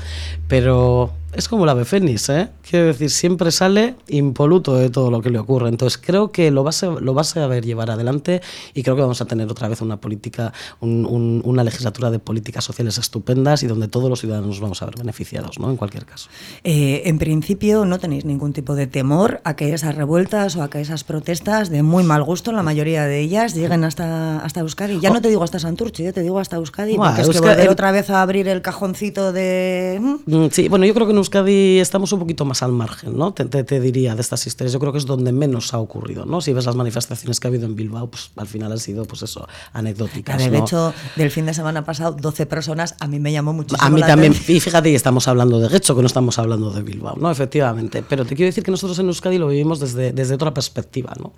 [0.47, 2.49] pero es como la fénix, ¿eh?
[2.69, 5.69] Quiero decir, siempre sale impoluto de todo lo que le ocurre.
[5.69, 8.41] Entonces creo que lo vas a, lo vas a ver llevar adelante
[8.75, 12.97] y creo que vamos a tener otra vez una política, una legislatura de políticas sociales
[12.99, 15.71] estupendas y donde todos los ciudadanos nos vamos a ver beneficiados, ¿no?
[15.71, 16.31] En cualquier caso.
[16.65, 20.71] Eh, en principio no tenéis ningún tipo de temor a que esas revueltas o a
[20.71, 24.99] que esas protestas de muy mal gusto, la mayoría de ellas, lleguen hasta, hasta Euskadi.
[25.01, 27.69] Ya no te digo hasta Santurce, yo te digo hasta Euskadi, porque es que volver
[27.69, 30.01] otra vez a abrir el cajoncito de...
[30.01, 33.35] Mm, sí, bueno, yo creo que Euskadi estamos un poquito más al margen, ¿no?
[33.35, 34.73] Te, te, diría de estas historias.
[34.73, 36.41] Yo creo que es donde menos ha ocurrido, ¿no?
[36.41, 39.23] Si ves las manifestaciones que ha habido en Bilbao, pues al final han sido, pues
[39.23, 40.51] eso, anecdóticas.
[40.51, 43.91] De hecho, del fin de semana pasado, 12 personas, a mí me llamó muchísimo A
[43.91, 47.31] mí también, y fíjate, estamos hablando de Gecho, que no estamos hablando de Bilbao, ¿no?
[47.31, 48.03] Efectivamente.
[48.09, 51.35] Pero te quiero decir que nosotros en Euskadi lo vivimos desde, desde otra perspectiva, ¿no?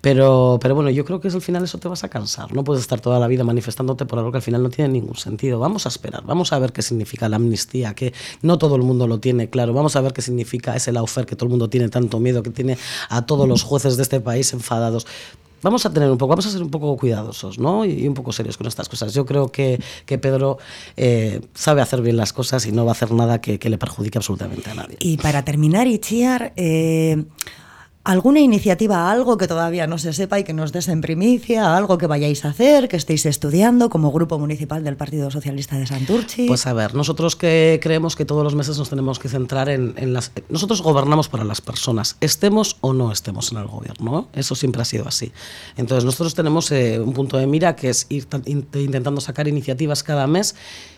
[0.00, 2.54] Pero, pero bueno, yo creo que al final eso te vas a cansar.
[2.54, 5.16] No puedes estar toda la vida manifestándote por algo que al final no tiene ningún
[5.16, 5.58] sentido.
[5.58, 8.12] Vamos a esperar, vamos a ver qué significa la amnistía, que
[8.42, 9.72] no todo el mundo lo tiene claro.
[9.72, 12.50] Vamos a ver qué significa ese laufer que todo el mundo tiene tanto miedo, que
[12.50, 12.76] tiene
[13.08, 15.06] a todos los jueces de este país enfadados
[15.62, 17.84] vamos a tener un poco, vamos a ser un poco cuidadosos, ¿no?
[17.84, 19.14] Y, un poco serios con estas cosas.
[19.14, 20.58] Yo creo que, que Pedro
[20.96, 24.18] eh, sabe hacer bien las cosas y no va a hacer nada que, le perjudique
[24.18, 24.96] absolutamente a nadie.
[25.00, 27.24] Y para terminar, Ichiar, eh,
[28.04, 31.98] ¿Alguna iniciativa, algo que todavía no se sepa y que nos des en primicia, algo
[31.98, 36.48] que vayáis a hacer, que estéis estudiando como Grupo Municipal del Partido Socialista de Santurchi?
[36.48, 39.94] Pues a ver, nosotros que creemos que todos los meses nos tenemos que centrar en,
[40.12, 40.32] las...
[40.48, 44.84] Nosotros gobernamos para las personas, estemos o no estemos en el gobierno, eso siempre ha
[44.84, 45.30] sido así.
[45.76, 48.26] Entonces nosotros tenemos eh, un punto de mira que es ir
[48.74, 50.56] intentando sacar iniciativas cada mes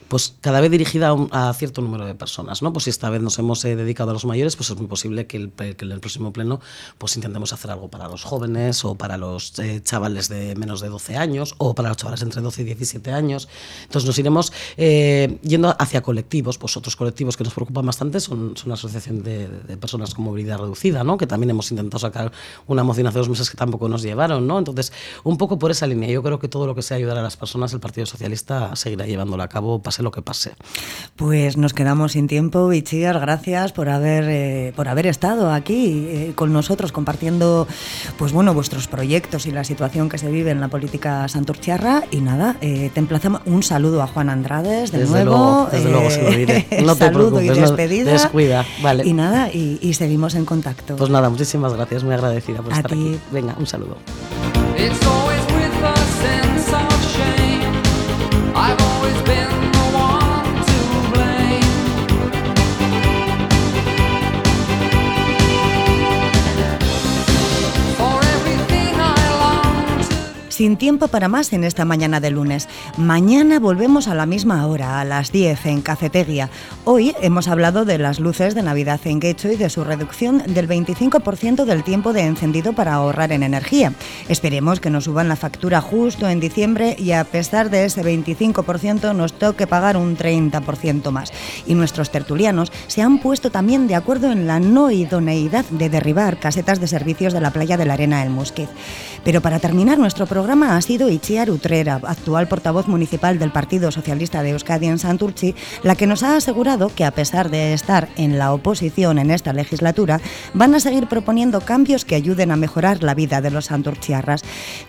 [0.09, 2.73] pues cada vez dirigida a, cierto número de personas, ¿no?
[2.73, 5.27] Pues si esta vez nos hemos eh, dedicado a los mayores, pues es muy posible
[5.27, 6.61] que, el, en el próximo pleno
[6.99, 10.89] pues intentemos hacer algo para los jóvenes o para los eh, chavales de menos de
[10.89, 13.49] 12 años o para los chavales entre 12 y 17 años.
[13.83, 18.57] Entonces nos iremos eh, yendo hacia colectivos, pues otros colectivos que nos preocupan bastante son,
[18.57, 19.49] son la Asociación de,
[19.81, 21.17] Personas con Movilidad Reducida, ¿no?
[21.17, 22.33] Que también hemos intentado sacar
[22.67, 24.59] una moción hace dos meses que tampoco nos llevaron, ¿no?
[24.59, 24.93] Entonces,
[25.25, 26.09] un poco por esa línea.
[26.09, 29.07] Yo creo que todo lo que sea ayudar a las personas, el Partido Socialista seguirá
[29.07, 30.53] llevándolo a cabo, pase lo que pase.
[31.17, 36.33] Pues nos quedamos sin tiempo, Bichigar, gracias por haber, eh, por haber estado aquí eh,
[36.35, 37.67] con nosotros compartiendo
[38.19, 42.05] pues bueno, vuestros proyectos y la situación que se vive en la política santurciarra.
[42.11, 45.69] Y nada, eh, te emplazamos un saludo a Juan Andrades de nuevo.
[45.73, 46.67] desde luego se lo diré.
[46.85, 48.13] No te saludo y despedida.
[48.13, 49.07] descuida, vale.
[49.07, 50.97] Y nada, y, seguimos en contacto.
[50.97, 53.19] Pues nada, muchísimas gracias, muy agradecida por estar aquí.
[53.31, 53.97] Venga, un saludo.
[70.55, 72.69] Sin tiempo para más en esta mañana de lunes.
[72.97, 76.49] Mañana volvemos a la misma hora, a las 10 en Cafetería.
[76.85, 80.69] Hoy hemos hablado de las luces de Navidad en Quecho y de su reducción del
[80.69, 83.95] 25% del tiempo de encendido para ahorrar en energía.
[84.29, 89.13] Esperemos que nos suban la factura justo en diciembre y a pesar de ese 25%
[89.13, 91.33] nos toque pagar un 30% más.
[91.67, 96.39] Y nuestros tertulianos se han puesto también de acuerdo en la no idoneidad de derribar
[96.39, 98.69] casetas de servicios de la playa de la Arena del Mosquet.
[99.25, 103.91] Pero para terminar nuestro programa, programa ha sido Itziar Utrera, actual portavoz municipal del Partido
[103.91, 108.11] Socialista de Euskadi en Santurchi, la que nos ha asegurado que a pesar de estar
[108.19, 110.21] en la oposición en esta legislatura,
[110.53, 114.43] van a seguir proponiendo cambios que ayuden a mejorar la vida de los santurchiarras.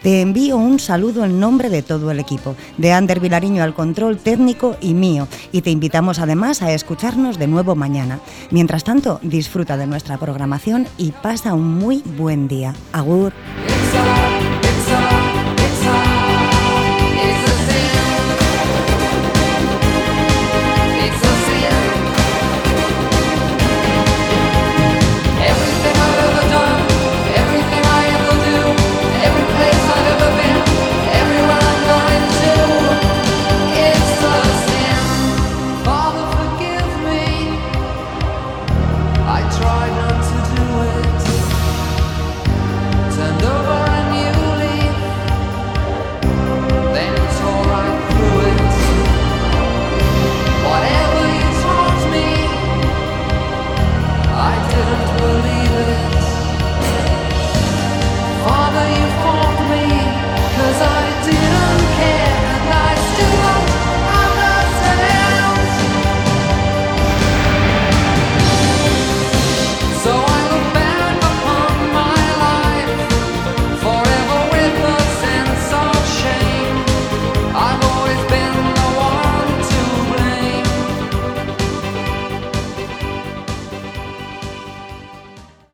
[0.04, 4.18] Te envío un saludo en nombre de todo el equipo, de Ander Vilariño al control
[4.18, 8.20] técnico y mío, y te invitamos además a escucharnos de nuevo mañana.
[8.52, 12.76] Mientras tanto, disfruta de nuestra programación y pasa un muy buen día.
[12.92, 13.32] Agur.